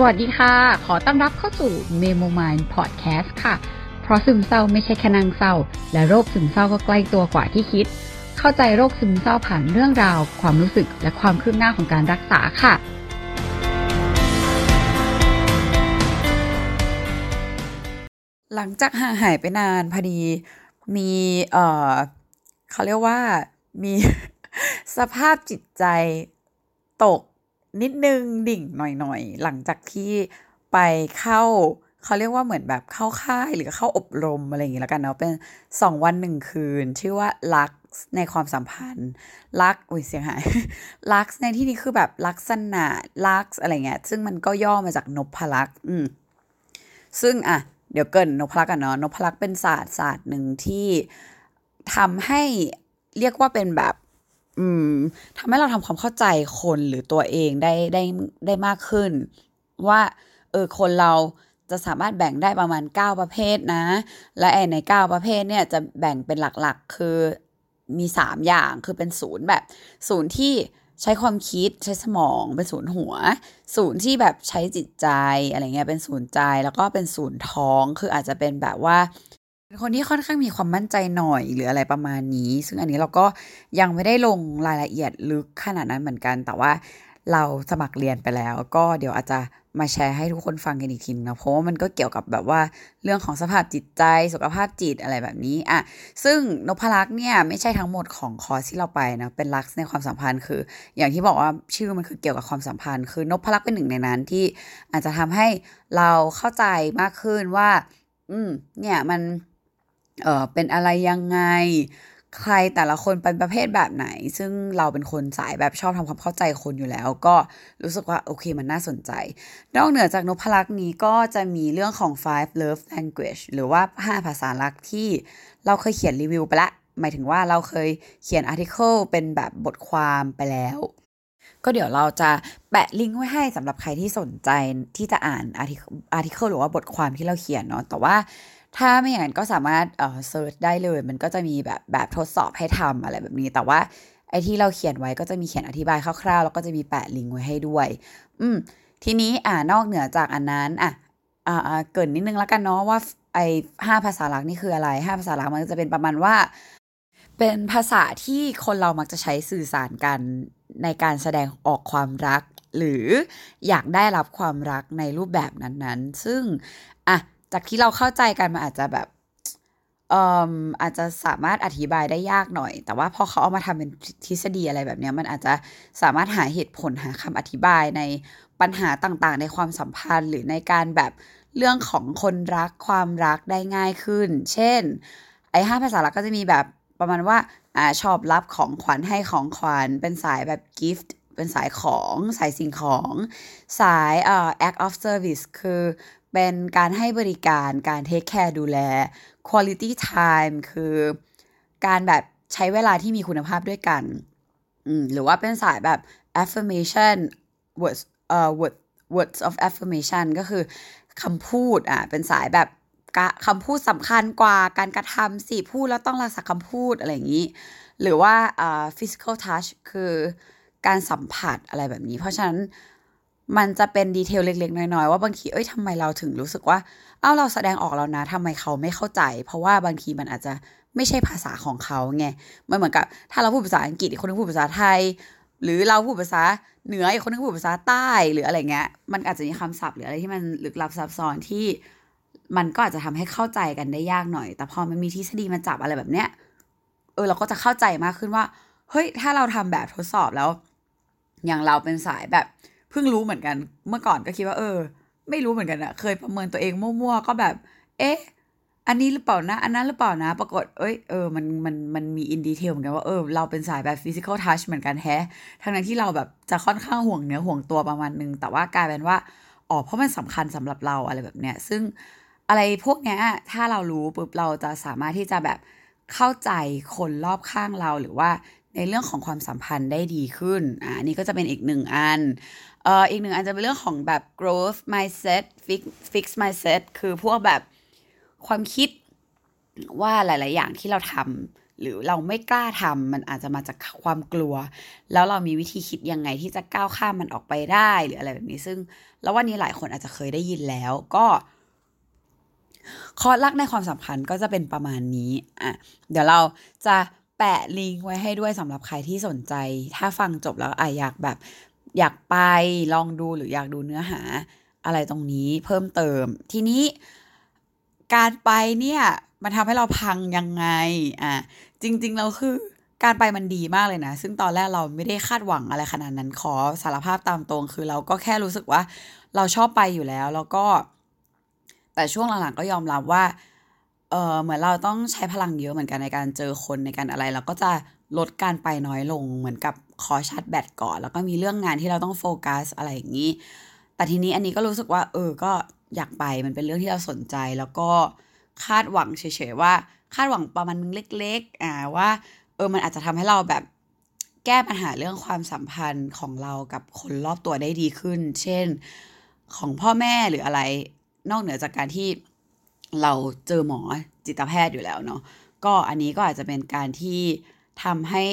[0.00, 0.54] สวัสดีค่ะ
[0.86, 3.54] ขอต้อนรับเข้าสู่ Memo Mind Podcast ค่ะ
[4.02, 5.54] เพราะซึมเศร้าไม่ใช่แค่นางเศร้า
[5.92, 7.86] และโรคซึมเศร้าก็ใกล้ตัวกว่าที่คิด
[8.38, 12.74] เข้าใจโรคซึมเศร้าผ่านเรื่องราว ความรู้สึกและความคืบหน้าของการรักษาค่ะ
[18.54, 20.18] หลังจากห่างหายไปนานพอดี
[20.96, 21.10] มี
[21.52, 21.92] เอ่อ
[22.70, 23.18] เขาเรียกว่า
[23.82, 23.94] มี
[24.96, 25.84] สภาพจิตใจ
[27.04, 27.20] ตก
[27.82, 30.12] นิดนึงดิ่งหน่อยๆ หลังจากที่
[30.72, 30.78] ไป
[31.18, 31.42] เข้า
[32.04, 35.32] เขาเรียกว่าเหมือนแบบเข้าค่ายหรือเข้าอบรมอะไรอย่างงี้แล้วกันเนาะเป็น
[35.82, 37.72] สองวันหนึ่งคืน ชื่อว่าลัก
[38.16, 39.10] ในความสัมพันธ์
[39.62, 40.42] ลักอุ้ยเสียงหาย
[41.12, 42.84] ลักในที่นี้คือแบบลักษณะ
[43.26, 46.04] ลักอะไรเงี้ยซึ่งมันก็ย่อมาจากนพลักษ์อืม
[47.20, 47.58] ซึ่งอะ
[47.92, 50.88] เดี๋ยวเกินนพลักษ์กันเนาะนพลักษ์เป็นศาสตร์ศาสตร์หนึ่งที่
[51.94, 52.42] ทำให้
[53.18, 53.94] เรียกว่าเป็นแบบ
[54.58, 54.92] อืม
[55.38, 56.24] ทำให้เราทำความเข้าใจ
[56.60, 58.02] คนหรือตัวเองได้ได้
[58.46, 59.12] ได้มากขึ้น
[59.88, 60.00] ว่า
[60.52, 61.12] เออคนเรา
[61.70, 63.84] จะสามารถแบ่งได้ประมาณ 9 ประเภทนะ
[64.38, 67.18] และไอใน 9 ประเภทเนี่ยจะแบ่งเป็นหลักๆ คือ
[67.98, 69.62] มี 3 อย่างคือเป็นศูนย์แบบ
[70.08, 70.54] ศูนย์ที่
[71.02, 73.14] ใช้ความคิดใช้สมองเป็นศูนย์หัว
[73.76, 75.08] ศูนย์ที่แบบใช้จิตใจ
[75.52, 78.98] อะไรเงี้ยเป็นศูนย์ใจแล้วก็เป็นศูนย์ท้องคืออาจจะเป็นแบบว่า
[79.68, 83.26] เป็นคนที่ค่อนข้างมีความมั่นใจหน่อยหรืออะไรประมาณนี้ ซึ่งอันนี้เราก็
[83.80, 86.70] ยังไม่ได้ลงรายละเอียดลึกขนาดนั้นเหมือนกัน แต่ว่า
[87.32, 89.38] เราสมัครเรียนไปแล้ว ก็เดี๋ยวอาจจะ
[89.78, 92.60] มาแชร์ให้ทุกคนฟังกันอีกทีนะเพราะว่ามันก็เกี่ยวกับแบบว่า
[93.04, 94.02] เรื่องของสภาพจิตใจ
[94.34, 95.80] สุขภาพจิตอะไรแบบนี้อะ
[96.24, 100.60] ซึ่งนพลักษ์เนี่ยไม่ใช่ทั้งหมดของคอร์สที่เราไปนะเป็นลักษ์ในความสัมพันธ์คือ
[100.96, 104.44] อย่างที่บอกว่าชื่อมันคือเกี่ยวกับความสัมพันธ์ คือนพลักษ์เป็นหนึ่งในนั้นที่
[104.92, 105.46] อาจจะทำให้
[105.96, 106.64] เราเข้าใจ
[107.00, 107.68] มากขึ้นว่า
[108.30, 108.48] อืม
[108.80, 109.20] เนี่ยมัน
[110.22, 111.40] เออเป็นอะไรยังไง
[112.40, 114.06] ใครแต่ละคนเป็นประเภทแบบไหน
[114.38, 117.36] ซึ่งเราเป็นคนสายแบบชอบทำความเข้าใจคนอยู่แล้ว ก็
[117.82, 119.12] รู้สึกว่าโอเคมันน่าสนใจ
[119.76, 125.08] นอกเหนือจากนพลักษ์นี้ก็จะมีเรื่องของ five love language หรือว่า 5 ภาษารักที่
[125.66, 126.70] เราเคยเขียนรีวิวไปละ
[127.00, 127.88] หมายถึงว่าเราเคย
[128.24, 130.78] เขียนอาร์ติเคิลเป็นแบบบทความไปแล้ว
[131.64, 132.30] ก็เดี๋ยวเราจะ
[132.70, 134.50] แปะลิงก์ไว้ให้สำหรับใครที่สนใจ
[134.96, 135.76] ที่จะอ่านอาร์ติ
[136.14, 138.14] อาร์ติเคิลหรือว่าบทความที่เราเขียนเนาะแต่ว่า
[138.76, 143.78] ถ้าไม่อย่างนั้นก็สามารถเอ่อเซิร์ชได้เลย มันก็จะมีแบบแบบทดสอบให้ทำอะไรแบบนี้ แต่ว่า
[144.30, 147.88] ไอ้ที่เราเขียนไว้ก็จะมีเขียนอธิบายคร่าวๆ แล้วก็จะมีแปะลิงก์ไว้ให้ด้วย
[148.40, 148.56] อืม
[149.04, 150.92] ทีนี้อ่านอกเหนือจากอันนั้น อะ
[151.48, 152.98] อ่าเกินนิดนึงแล้วกันเนาะว่า
[153.34, 153.46] ไอ้
[153.86, 156.34] ห้าภาษาลักนี่คืออะไรห้าภาษาลักมันจะเป็นประมาณว่า
[157.38, 160.18] เป็นภาษาที่คนเรามักจะใช้สื่อสารกัน
[160.82, 162.42] ในการแสดงออกความรัก
[162.76, 163.04] หรือ
[163.68, 166.42] อยากได้รับความรักในรูปแบบนั้นๆ ซึ่ง
[167.08, 167.18] อะ
[167.52, 169.08] จากที่เราเข้าใจกันมันอาจจะแบบ
[170.10, 173.90] เอ่ออาจจะสามารถอธิบายได้ยากหน่อย แต่ว่าพอเขาเอามาทำเป็น
[174.26, 175.52] ทฤษฎีอะไรแบบนี้มันอาจจะ
[176.02, 178.02] สามารถหาเหตุผลหาคำอธิบายใน
[178.60, 181.12] ปัญหาต่างๆ ในความสัมพันธ์ หรือในการแบบ
[181.56, 184.82] เรื่องของคนรักความรักได้ง่ายขึ้น เช่น
[185.52, 186.64] ไอ้ห้าภาษารักก็จะมีแบบ
[187.00, 187.38] ประมาณว่า
[187.76, 193.12] อ่าชอบรับของขวัญให้ของขวัญเป็นสายแบบกิฟต์เป็นสายของสายสิ่งของ
[193.80, 195.82] สายเอ่อ act of service คือ
[196.32, 198.78] เป็นการให้บริการการเทคแคร์ดูแล
[199.48, 200.94] quality time คือ
[201.86, 202.22] การแบบ
[202.52, 204.02] ใช้เวลาที่มีคุณภาพด้วยกัน
[205.12, 206.00] หรือว่าเป็นสายแบบ
[206.42, 207.16] affirmation
[207.82, 208.74] words เอ่อ word
[209.16, 210.62] words of affirmation ก็คือ
[211.22, 212.68] คำพูดอะเป็นสายแบบ
[213.46, 217.46] คำพูดสำคัญกว่าการกระทำสิพูดแล้วต้องรักษาคำพูดอะไรอย่างนี้
[218.02, 220.12] หรือว่าอ่า physical touch คือ
[220.86, 222.58] การสัมผัสอะไรแบบนี้ เพราะฉะนั้น
[223.56, 226.78] มันจะเป็นดีเทลเล็ก ๆ น้อย ๆ ว่าบางที เอ้ยทำไมเราถึงรู้สึกว่า
[227.20, 230.52] เอ้าเราแสดงออกแล้วนะทำไมเขาไม่เข้าใจ เพราะว่าบางทีมันอาจจะ
[230.96, 232.26] ไม่ใช่ภาษาของเขาไง
[232.70, 235.00] มันเหมือนกับ ถ้าเราพูดภาษาอังกฤษอีกคนนึงพูดภาษาไทย
[235.64, 236.42] หรือเราพูดภาษา
[236.86, 241.64] เหนืออีกคนนึงพูดภาษาใต้หรืออะไรเงี้ย มันอาจจะมีคำศัพท์หรืออะไรที่มันลึกลับซับซ้อนที่
[242.56, 246.28] มันก็อาจจะทำให้เข้าใจกันได้ยากหน่อย แต่พอมันมีทฤษฎีมาจับอะไรแบบเนี้ย
[247.14, 248.44] เออเราก็จะเข้าใจมากขึ้นว่า
[248.90, 250.50] เฮ้ย ถ้าเราทำแบบทดสอบแล้ว
[251.46, 252.46] อย่างเราเป็นสายแบบ
[252.90, 253.56] เพิ่งรู้เหมือนกัน
[253.88, 254.76] เมื่อก่อนก็คิดว่าเออ
[255.30, 257.54] ไม่รู้เหมือนกันอะเคยประเมินตัวเองมั่วๆก็แบบ
[257.98, 258.18] เอ๊ะ
[258.88, 264.60] อันนี้หรือเปล่านะ อันนั้นหรือเปล่านะ ปรากฏ เอ้ย เออ มัน มัน มันมี in detail เหมือนกันว่า เออ เราเป็นสายแบบ physical touch
[264.66, 265.24] เหมือนกันแฮะ
[265.62, 269.16] ทั้งนั้นที่เราแบบจะค่อนข้างห่วงเนื้อห่วงตัวประมาณนึง แต่ว่ากลายเป็นว่า
[269.68, 271.82] อ๋อ เพราะมันสำคัญสำหรับเราอะไรแบบเนี้ย ซึ่ง
[272.48, 273.20] อะไรพวกเนี้ย
[273.50, 275.58] ถ้าเรารู้ปุ๊บ เราจะสามารถที่จะแบบ
[276.14, 276.50] เข้าใจ
[276.96, 278.30] คนรอบข้างเราหรือว่า
[278.74, 282.20] ในเรื่องของความสัมพันธ์ได้ดีขึ้น อ่านี่ก็จะเป็นอีกหนึ่งอัน
[282.88, 285.80] อ่ออีกหนึ่งอันจะเป็นเรื่องของแบบ growth mindset fix
[286.12, 287.60] fix mindset คือพวกแบบ
[288.46, 288.88] ความคิด
[290.00, 294.54] ว่าหลาย ๆ อย่างที่เราทำหรือเราไม่กล้าทำมันอาจจะมาจากความกลัว
[295.12, 298.78] แล้วเรามีวิธีคิดยังไงที่จะก้าวข้ามมันออกไปได้หรืออะไรแบบนี้ ซึ่ง
[299.22, 301.26] แล้ววันนี้หลายคนอาจจะเคยได้ยินแล้วก็
[303.20, 305.32] คอร์สรักในความสัมพันธ์ก็จะเป็นประมาณนี้
[305.62, 305.72] อะ
[306.10, 306.40] เดี๋ยวเรา
[306.86, 306.96] จะ
[307.38, 309.54] แปะลิงก์ไว้ให้ด้วยสำหรับใครที่สนใจ
[309.96, 311.36] ถ้าฟังจบแล้วอะอยากแบบ
[311.98, 312.36] อยากไป
[312.94, 314.20] ลองดูหรืออยากดูเนื้อหา
[314.84, 316.82] อะไรตรงนี้เพิ่มเติม ทีนี้
[318.14, 318.50] การไป
[318.80, 319.02] เนี่ย
[319.42, 320.66] มันทำให้เราพังยังไง
[321.22, 321.34] อะ
[321.82, 322.54] จริง ๆ เราคือ
[323.04, 328.82] การไปมันดีมากเลยนะ ซึ่งตอนแรกเราไม่ได้คาดหวังอะไรขนาดนั้นขอสารภาพตามตรง คือเราก็แค่รู้สึกว่า
[329.36, 330.64] เราชอบไปอยู่แล้ว แล้วก็
[331.94, 333.24] แต่ช่วงหลังๆก็ยอมรับว่า
[334.10, 337.70] เออเหมือนเราต้องใช้พลังเยอะเหมือนกันในการเจอคนในการอะไร เราก็จะ
[338.18, 343.30] ลดการไปน้อยลงเหมือนกับขอชาร์จแบตก่อน แล้วก็มีเรื่องงานที่เราต้องโฟกัสอะไรอย่างนี้
[343.96, 345.52] แต่ทีนี้อันนี้ก็รู้สึกว่า เออก็
[345.96, 347.90] อยากไปมันเป็นเรื่องที่เราสนใจแล้วก็
[348.64, 349.72] คาดหวังเฉยๆว่า
[350.14, 352.08] คาดหวังประมาณนึงเล็ก ๆ อ่าว่า
[352.56, 353.62] เออมันอาจจะทำให้เราแบบ
[354.46, 358.66] แก้ปัญหาเรื่องความสัมพันธ์ของเรากับคนรอบตัวได้ดีขึ้น เช่น
[359.56, 360.60] ของพ่อแม่หรืออะไร
[361.30, 362.08] นอกเหนือจากการที่
[363.02, 363.12] เรา
[363.48, 363.80] เจอหมอ
[364.26, 365.20] จิตแพทย์อยู่แล้วเนาะ
[365.64, 367.22] ก็อันนี้ก็อาจจะเป็นการที่
[367.84, 368.24] ทำให้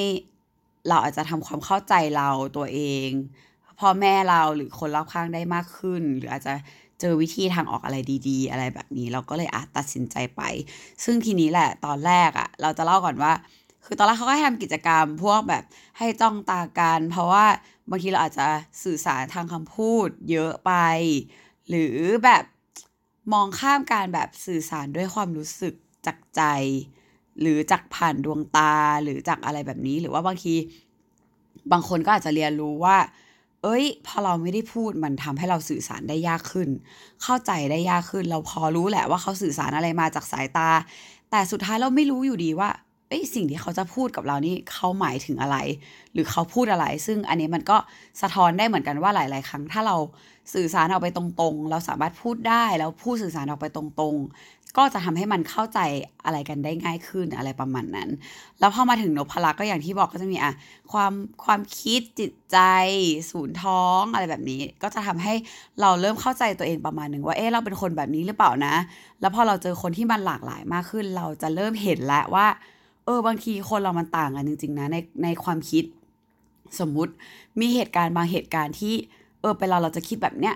[0.87, 3.09] เราอาจจะทำความเข้าใจเราตัวเอง
[3.79, 6.53] พ่อแม่เราหรือคนรอบข้างได้มากขึ้น หรืออาจจะ
[6.99, 7.97] เจอวิธีทางออกอะไร
[8.29, 10.41] ดีๆ อะไรแบบนี้ เราก็เลยอาจตัดสินใจไป
[11.03, 13.33] ซึ่งทีนี้แหละตอนแรกอะ่ะ เราจะเล่าก่อนว่า
[13.85, 15.63] คือตอนแรกเขาก็ให้ทำกิจกรรมพวกแบบ
[15.97, 17.45] ให้จ้องตากันเพราะว่า
[17.89, 18.47] บางทีเราอาจจะ
[18.83, 20.71] สื่อสารทางคำพูดเยอะไป
[21.69, 22.43] หรือแบบ
[23.33, 25.73] มองข้ามการแบบสื่อสารด้วยความรู้สึก
[26.05, 26.41] จากใจ
[27.41, 28.73] หรือจากผ่านดวงตา
[29.03, 30.53] หรือจากอะไรแบบนี้หรือว่าบางที
[31.71, 32.97] บางคนก็อาจจะเรียนรู้ว่า
[33.63, 36.69] เอ้ย พอเราไม่ได้พูดมันทำให้เราสื่อสารได้ยากขึ้น
[37.23, 40.69] เข้าใจได้ยากขึ้น เราพอรู้แหละว่าเขาสื่อสารอะไรมาจากสายตา
[41.31, 42.69] แต่สุดท้ายเราไม่รู้อยู่ดีว่า
[43.09, 45.57] เอ้สิ่งที่เขาจะพูดกับเรานี่เขาหมายถึงอะไร
[46.13, 47.77] หรือเขาพูดอะไร ซึ่งอันนี้มันก็
[48.21, 49.95] สะท้อนได้เหมือนกันว่าหลาย ๆ ครั้ง ถ้าเรา
[50.53, 55.79] สื่อสารออกไปตรง ๆ เราสามารถพูดได้แล้วพูดสื่อสารออกไปตรง ๆ ก็จะทำให้มันเข้าใจ
[56.25, 58.09] อะไรกันได้ง่ายขึ้นอะไรประมาณนั้น
[58.59, 60.51] แล้วพอมาถึงนพลักก็อย่างที่บอกก็จะมีอะ
[60.91, 61.13] ความ
[61.45, 62.57] ความคิดจิตใจ
[63.31, 65.33] ศูนย์ท้องอะไรแบบนี้ ก็จะทำให้
[65.81, 68.75] เราเริ่มเข้าใจตัวเองประมาณหนึ่งว่าเอ๊ะเราเป็นคนแบบนี้หรือเปล่านะ
[69.21, 72.47] แล้วพอเราเจอคนที่มันหลากหลายมากขึ้น เราจะเริ่มเห็นแล้วว่า
[73.05, 75.83] เออบางทีคนเรามันต่างกันจริง ๆ นะในในความคิด
[76.79, 77.13] สมมุติ
[77.59, 78.93] มีเหตุการณ์บางเหตุการณ์ที่
[79.41, 80.55] เออเป็นเราเราจะคิดแบบเนี้ย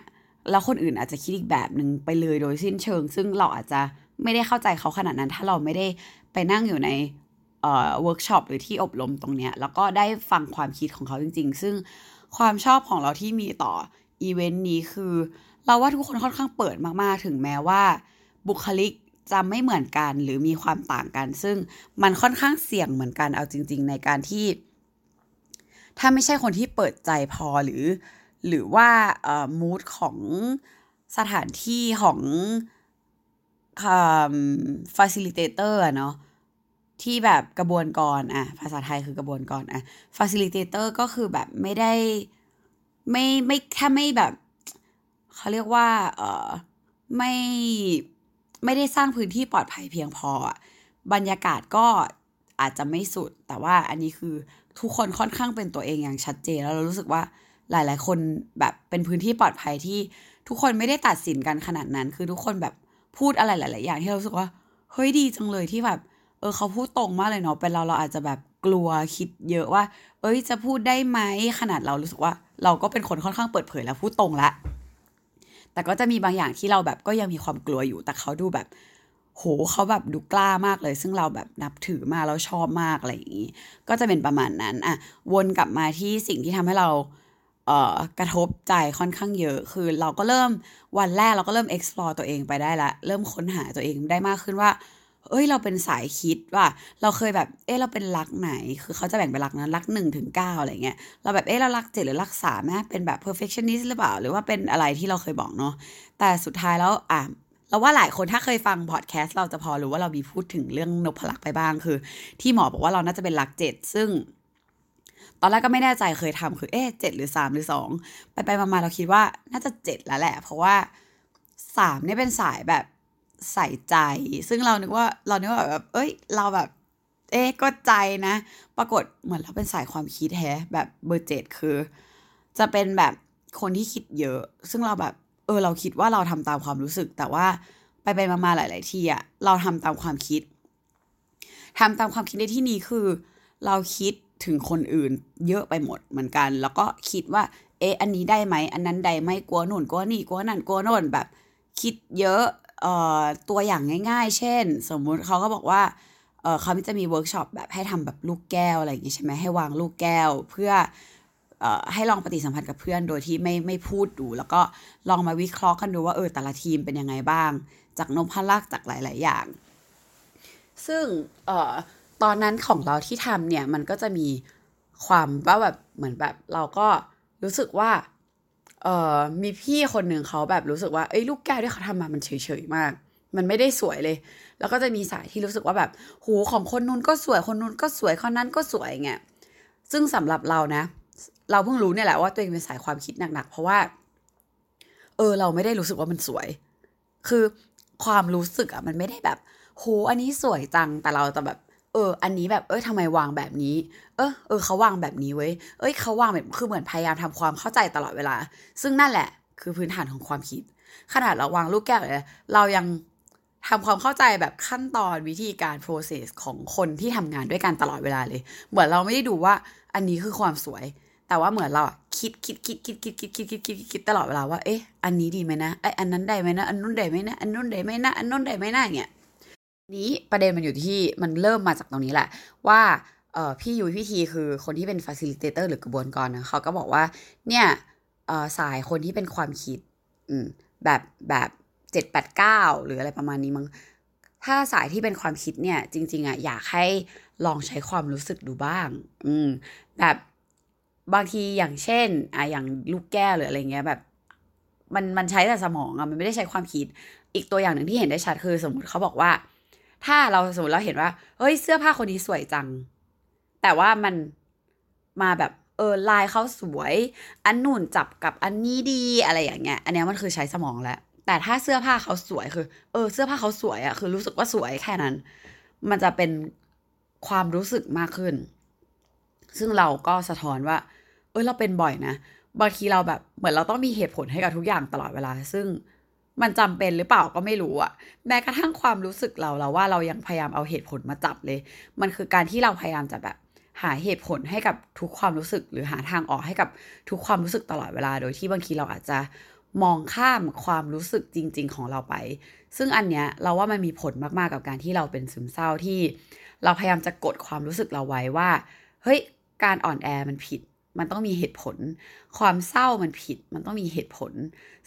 [0.49, 3.81] แล้วคนอื่นอาจจะคิดอีกแบบหนึ่งไปเลยโดยสิ้นเชิง ซึ่งเราอาจจะ
[4.23, 5.87] ไม่ได้เข้าใจเขาขนาดนั้น ถ้าเราไม่ได้
[6.33, 6.89] ไปนั่งอยู่ใน
[7.61, 11.73] เอ่อเวิร์กช็อปหรือที่อบรมตรงเนี้ยแล้วก็ได้ฟังความคิดของเขาจริง ๆ ซึ่ง
[12.37, 13.73] ความชอบของเราที่มีต่อ
[14.23, 15.13] อีเวนต์นี้คือ
[15.65, 17.81] เราว่าทุกคนค่อนข้างเปิดมากๆ ถึงแม้ว่า
[18.47, 18.91] บุคลิก
[19.31, 21.57] จะไม่เหมือนกันหรือมีความต่างกัน ซึ่ง
[22.03, 24.45] มันค่อนข้างเสี่ยงเหมือนกันเอาจริง ๆ ในการที่
[25.99, 27.83] ถ้าไม่ใช่คนที่เปิดใจพอหรือ
[28.47, 28.89] หรือว่า
[29.23, 30.17] เอ่อ mood ของ
[31.17, 32.19] สถานที่ของ
[34.95, 36.13] facilitator เนาะ
[37.03, 39.81] ที่แบบกระบวนกรอะภาษาไทยคือกระบวนกรอะ
[40.17, 41.93] facilitator ก็คือแบบไม่ได้
[43.11, 44.33] ไม่ไม่แค่ไม่แบบ
[45.35, 45.87] เขาเรียกว่า
[46.17, 46.49] เออ
[47.17, 47.33] ไม่
[48.65, 50.31] ไม่ได้สร้างพื้นที่ปลอดภัยเพียงพอ
[51.13, 51.85] บรรยากาศก็
[52.61, 54.35] อาจจะไม่สุด แต่ว่าอันนี้คือ
[54.79, 57.21] ทุกคนค่อนข้างเป็นตัวเองอย่างชัดเจน แล้วเรารู้สึกว่า
[57.71, 58.17] หลาย ๆ คน
[58.59, 59.99] แบบเป็นพื้นที่ปลอดภัยที่
[60.47, 62.73] ทุกคนไม่ได้ตัดสินกันขนาดนั้น คือทุกคนแบบ
[63.17, 64.47] พูดอะไรหลาย ๆ อย่างที่เราสึกว่า
[64.93, 65.99] เฮ้ยดีจังเลยที่แบบ
[66.39, 69.83] เออเขาพูดตรงมากเลยเนาะเป็นเราเราอาจจะแบบกลัวคิดเยอะว่า
[70.21, 71.19] เอ้ยจะพูดได้ไหม
[71.59, 74.49] ขนาดเรารู้สึกว่า เราก็เป็นคนค่อนข้างเปิดเผยแล้วพูดตรงละ
[75.79, 78.67] แต่ก็จะมีบางอย่างที่เราแบบก็ยังมีความกลัวอยู่ แต่เขาดูแบบ
[79.37, 83.47] โหเขาแบบดูกล้ามากเลย ซึ่งเราแบบนับถือมาแล้วชอบมากอะไรอย่างนี้
[83.89, 84.95] ก็จะเป็นประมาณนั้นอะ
[85.33, 86.89] วนกลับมาที่สิ่งที่ทำให้เรา
[87.67, 90.49] เอ่อกระทบใจค่อนข้างเยอะ คือเราก็เริ่ม
[90.99, 94.69] วันแรกเราก็เริ่ม explore ตัวเองไปได้ละ เริ่มค้นหาตัวเองได้มากขึ้นว่า
[95.29, 96.67] เอ้ยเราเป็นสายคิดว่า
[97.01, 98.51] เราเคยแบบ เอ้เราเป็นรักไหน
[98.83, 105.73] คือเขาจะแบ่งเป็นรักนั้นรักหนึ่งถึงเก้าอะไรเงี้ย เราแบบ เอ้เรารักเจ็ดหรือรักสามนะเป็นแบบ perfectionist หรือเปล่า หรือว่าเป็นอะไรที่เราเคยบอกเนาะ
[106.19, 107.21] แต่สุดท้ายแล้วอะ
[107.69, 111.97] เราว่าหลายคนถ้าเคยฟังพอดแคสต์เราจะพอรู้ว่าเรามีพูดถึงเรื่องนพลักไปบ้างคือ
[112.41, 114.09] ที่หมอบอกว่าเราน่าจะเป็นรักเจ็ดซึ่ง
[115.41, 117.89] ตอนแรกก็ไม่แน่ใจเคยทำคือเอ๊ะเจ็ดหรือสามหรือสอง
[118.33, 119.21] ไปไปมาเราคิดว่า
[119.51, 120.75] น่าจะเจ็ดแล้วแหละ เพราะว่า
[121.77, 122.83] สามเนี่ยเป็นสายแบบ
[123.53, 123.95] ใส่ใจ
[124.49, 126.69] ซึ่งเรานึกว่าเรานึกว่าแบบเอ้ย เราแบบ
[127.31, 127.93] เอ๊ก็ใจ
[128.27, 128.35] นะ
[128.77, 131.77] ปรากฏเหมือนเราเป็นสายความคิดแฮะแบบเบอร์เจ็ดคือ
[132.57, 133.13] จะเป็นแบบ
[133.59, 134.41] คนที่คิดเยอะ
[134.71, 135.13] ซึ่งเราแบบ
[135.45, 137.45] เออเราคิดว่าเราทำตามความรู้สึก แต่ว่า
[138.03, 140.41] ไปไปมาๆหลาย ๆ ที่อะเราทำตามความคิด
[141.79, 143.05] ทำตามความคิดในที่นี้คือ
[143.65, 144.13] เราคิด
[144.45, 145.11] ถึงคนอื่น
[145.47, 147.43] เยอะไปหมดเหมือนกัน แล้วก็คิดว่า
[147.79, 151.27] เอ๊ะอันนี้ได้ไหม อันนั้นได้ไหมกลัวนู่นกลัวนี่กลัวนั่นกลัวโน่นแบบ
[151.81, 152.43] คิดเยอะ
[153.49, 155.81] ตัวอย่างง่าย ๆ เช่น สมมุติเขาก็บอกว่า
[156.61, 160.71] เขาจะมีเวิร์กช็อปแบบให้ทำแบบลูกแก้วอะไรอย่างงี้ใช่ไหมให้วางลูกแก้ว เพื่อ
[161.93, 164.61] ให้ลองปฏิสัมพันธ์กับเพื่อนโดยที่ไม่ไม่พูดดู แล้วก็
[165.09, 167.51] ลองมาวิเคราะห์กันดูว่าเออแต่ละทีมเป็นยังไงบ้าง
[167.97, 169.45] จากนพลักษ์จากหลาย ๆ อย่าง
[170.87, 171.05] ซึ่ง
[171.49, 171.71] ออ
[172.23, 174.27] ตอนนั้นของเราที่ทำเนี่ยมันก็จะมี
[175.05, 176.87] ความว่าแบบเหมือนแบบเราก็
[177.43, 177.91] รู้สึกว่า
[178.83, 182.29] เอ่อมีพี่คนหนึ่งเขาแบบรู้สึกว่าเอ้ยลูกแก้วที่เขาทำมามันเฉ
[182.61, 182.91] ยๆมาก
[183.35, 184.17] มันไม่ได้สวยเลย
[184.59, 185.89] แล้วก็จะมีสายที่รู้สึกว่าแบบ
[186.25, 189.19] หูของคนนู้นก็สวยคนนู้นก็สวยคนนั้นก็สวยเงี้ย
[189.91, 190.83] ซึ่งสำหรับเรานะ
[191.51, 193.77] เราเพิ่งรู้เนี่ยแหละว่าตัวเองเป็นสายความคิดหนักๆ เพราะว่า
[195.17, 196.47] เออ เราไม่ได้รู้สึกว่ามันสวย
[197.27, 197.43] คือ
[198.03, 199.37] ความรู้สึกอะมันไม่ได้แบบ
[199.77, 201.57] โหอันนี้สวยจังแต่เราจะแบบ
[201.93, 203.75] เออ อันนี้แบบเอ้ยทำไมวางแบบนี้
[204.17, 208.35] เออเออเขาวางแบบนี้เว้ยเอ้ยเขาวางแบบคือเหมือนพยายามทำความเข้าใจตลอดเวลา
[208.81, 209.27] ซึ่งนั่นแหละ
[209.61, 210.61] คือพื้นฐานของความคิด
[211.13, 212.85] ขนาดเราวางลูกแก้วเลยเรายัง
[213.67, 219.53] ทำความเข้าใจแบบขั้นตอนวิธีการ process ของคนที่ทำงานด้วยกันตลอดเวลาเลย เหมือนเราไม่ได้ดูว่า
[219.93, 220.85] อันนี้คือความสวย
[221.27, 229.09] แต่ว่าเหมือนเราอะคิดคิดคิดคิดคิดคิดคิดคิดคิดคิดตลอดเวลาว่า เอ๊ะ อันนี้ดีไหมนะไออันนั้นได้ไหมนะ อันนู้นได้ไหมนะ อันนู้นได้ไหมนะ อันนู้นได้ไหมนะอย่างเนี่ย
[229.95, 232.27] นี้ประเด็นมันอยู่ที่มันเริ่มมาจากตรงนี้แหละ
[232.67, 232.81] ว่า
[233.33, 237.03] เออพี่ยุ้ยพี่ทีคือคนที่เป็น facilitator หรือกระบวนการนะเขาก็บอกว่า
[237.49, 237.65] เนี่ย
[238.27, 239.79] เออสายคนที่เป็นความคิด
[240.29, 240.45] อืม
[240.83, 241.49] แบบแบบ
[241.91, 243.65] เจ็ดแปดเก้าหรืออะไรประมาณนี้มั้ง
[244.43, 246.85] ถ้าสายที่เป็นความคิดเนี่ย จริง ๆอะอยากให้
[247.45, 248.87] ลองใช้ความรู้สึกดูบ้าง
[249.25, 249.47] อืม
[249.99, 250.15] แบบ
[251.13, 253.99] บางทีอย่างเช่นอะอย่างลูกแก้วหรืออะไรเงี้ยแบบ
[254.95, 256.85] มันมันใช้แต่สมองอะมันไม่ได้ใช้ความคิด
[257.35, 259.31] อีกตัวอย่างหนึ่งที่เห็นได้ชัดคือ สมมติเขาบอกว่า
[260.05, 262.67] ถ้าเราสมมติเราเห็นว่าเฮ้ยเสื้อผ้าคนนี้สวยจัง
[263.61, 264.15] แต่ว่ามัน
[265.21, 266.93] มาแบบเออลายเขาสวย
[267.45, 275.13] อันนู่นจับกับอันนี้ดีอะไรอย่างเงี้ย อันนี้มันคือใช้สมองแล้วแต่ถ้าเสื้อผ้าเขาสวยคือ เออ เสื้อผ้าเขาสวยอะคือรู้สึกว่าสวยแค่นั้น
[275.89, 276.31] มันจะเป็น
[277.27, 278.35] ความรู้สึกมากขึ้น
[279.57, 280.77] ซึ่งเราก็สะท้อนว่า
[281.31, 282.13] เออเราเป็นบ่อยนะ
[282.61, 285.65] บางทีเราแบบเหมือนเราต้องมีเหตุผลให้กับทุกอย่างตลอดเวลา ซึ่ง
[286.41, 287.91] มันจำเป็นหรือเปล่าก็ไม่รู้อะ
[288.27, 291.59] แม้กระทั่งความรู้สึกเราเราว่าเรายังพยายามเอาเหตุผลมาจับเลย
[292.01, 293.37] มันคือการที่เราพยายามจะแบบ
[293.81, 296.69] หาเหตุผลให้กับทุกความรู้สึก หรือหาทางออกให้กับ
[297.09, 299.19] ทุกความรู้สึกตลอดเวลา โดยที่บางทีเราอาจจะ
[299.83, 302.15] มองข้ามความรู้สึกจริง ๆ ของเราไป
[302.77, 305.99] ซึ่งอันเนี้ยเราว่ามันมีผลมากๆกับการที่เราเป็นซึมเศร้าที่
[306.63, 308.49] เราพยายามจะกดความรู้สึกเราไว้ว่า
[309.03, 309.19] เฮ้ย
[309.63, 310.61] การอ่อนแอมันผิด
[310.99, 311.77] มันต้องมีเหตุผล
[312.37, 314.33] ความเศร้ามันผิด มันต้องมีเหตุผล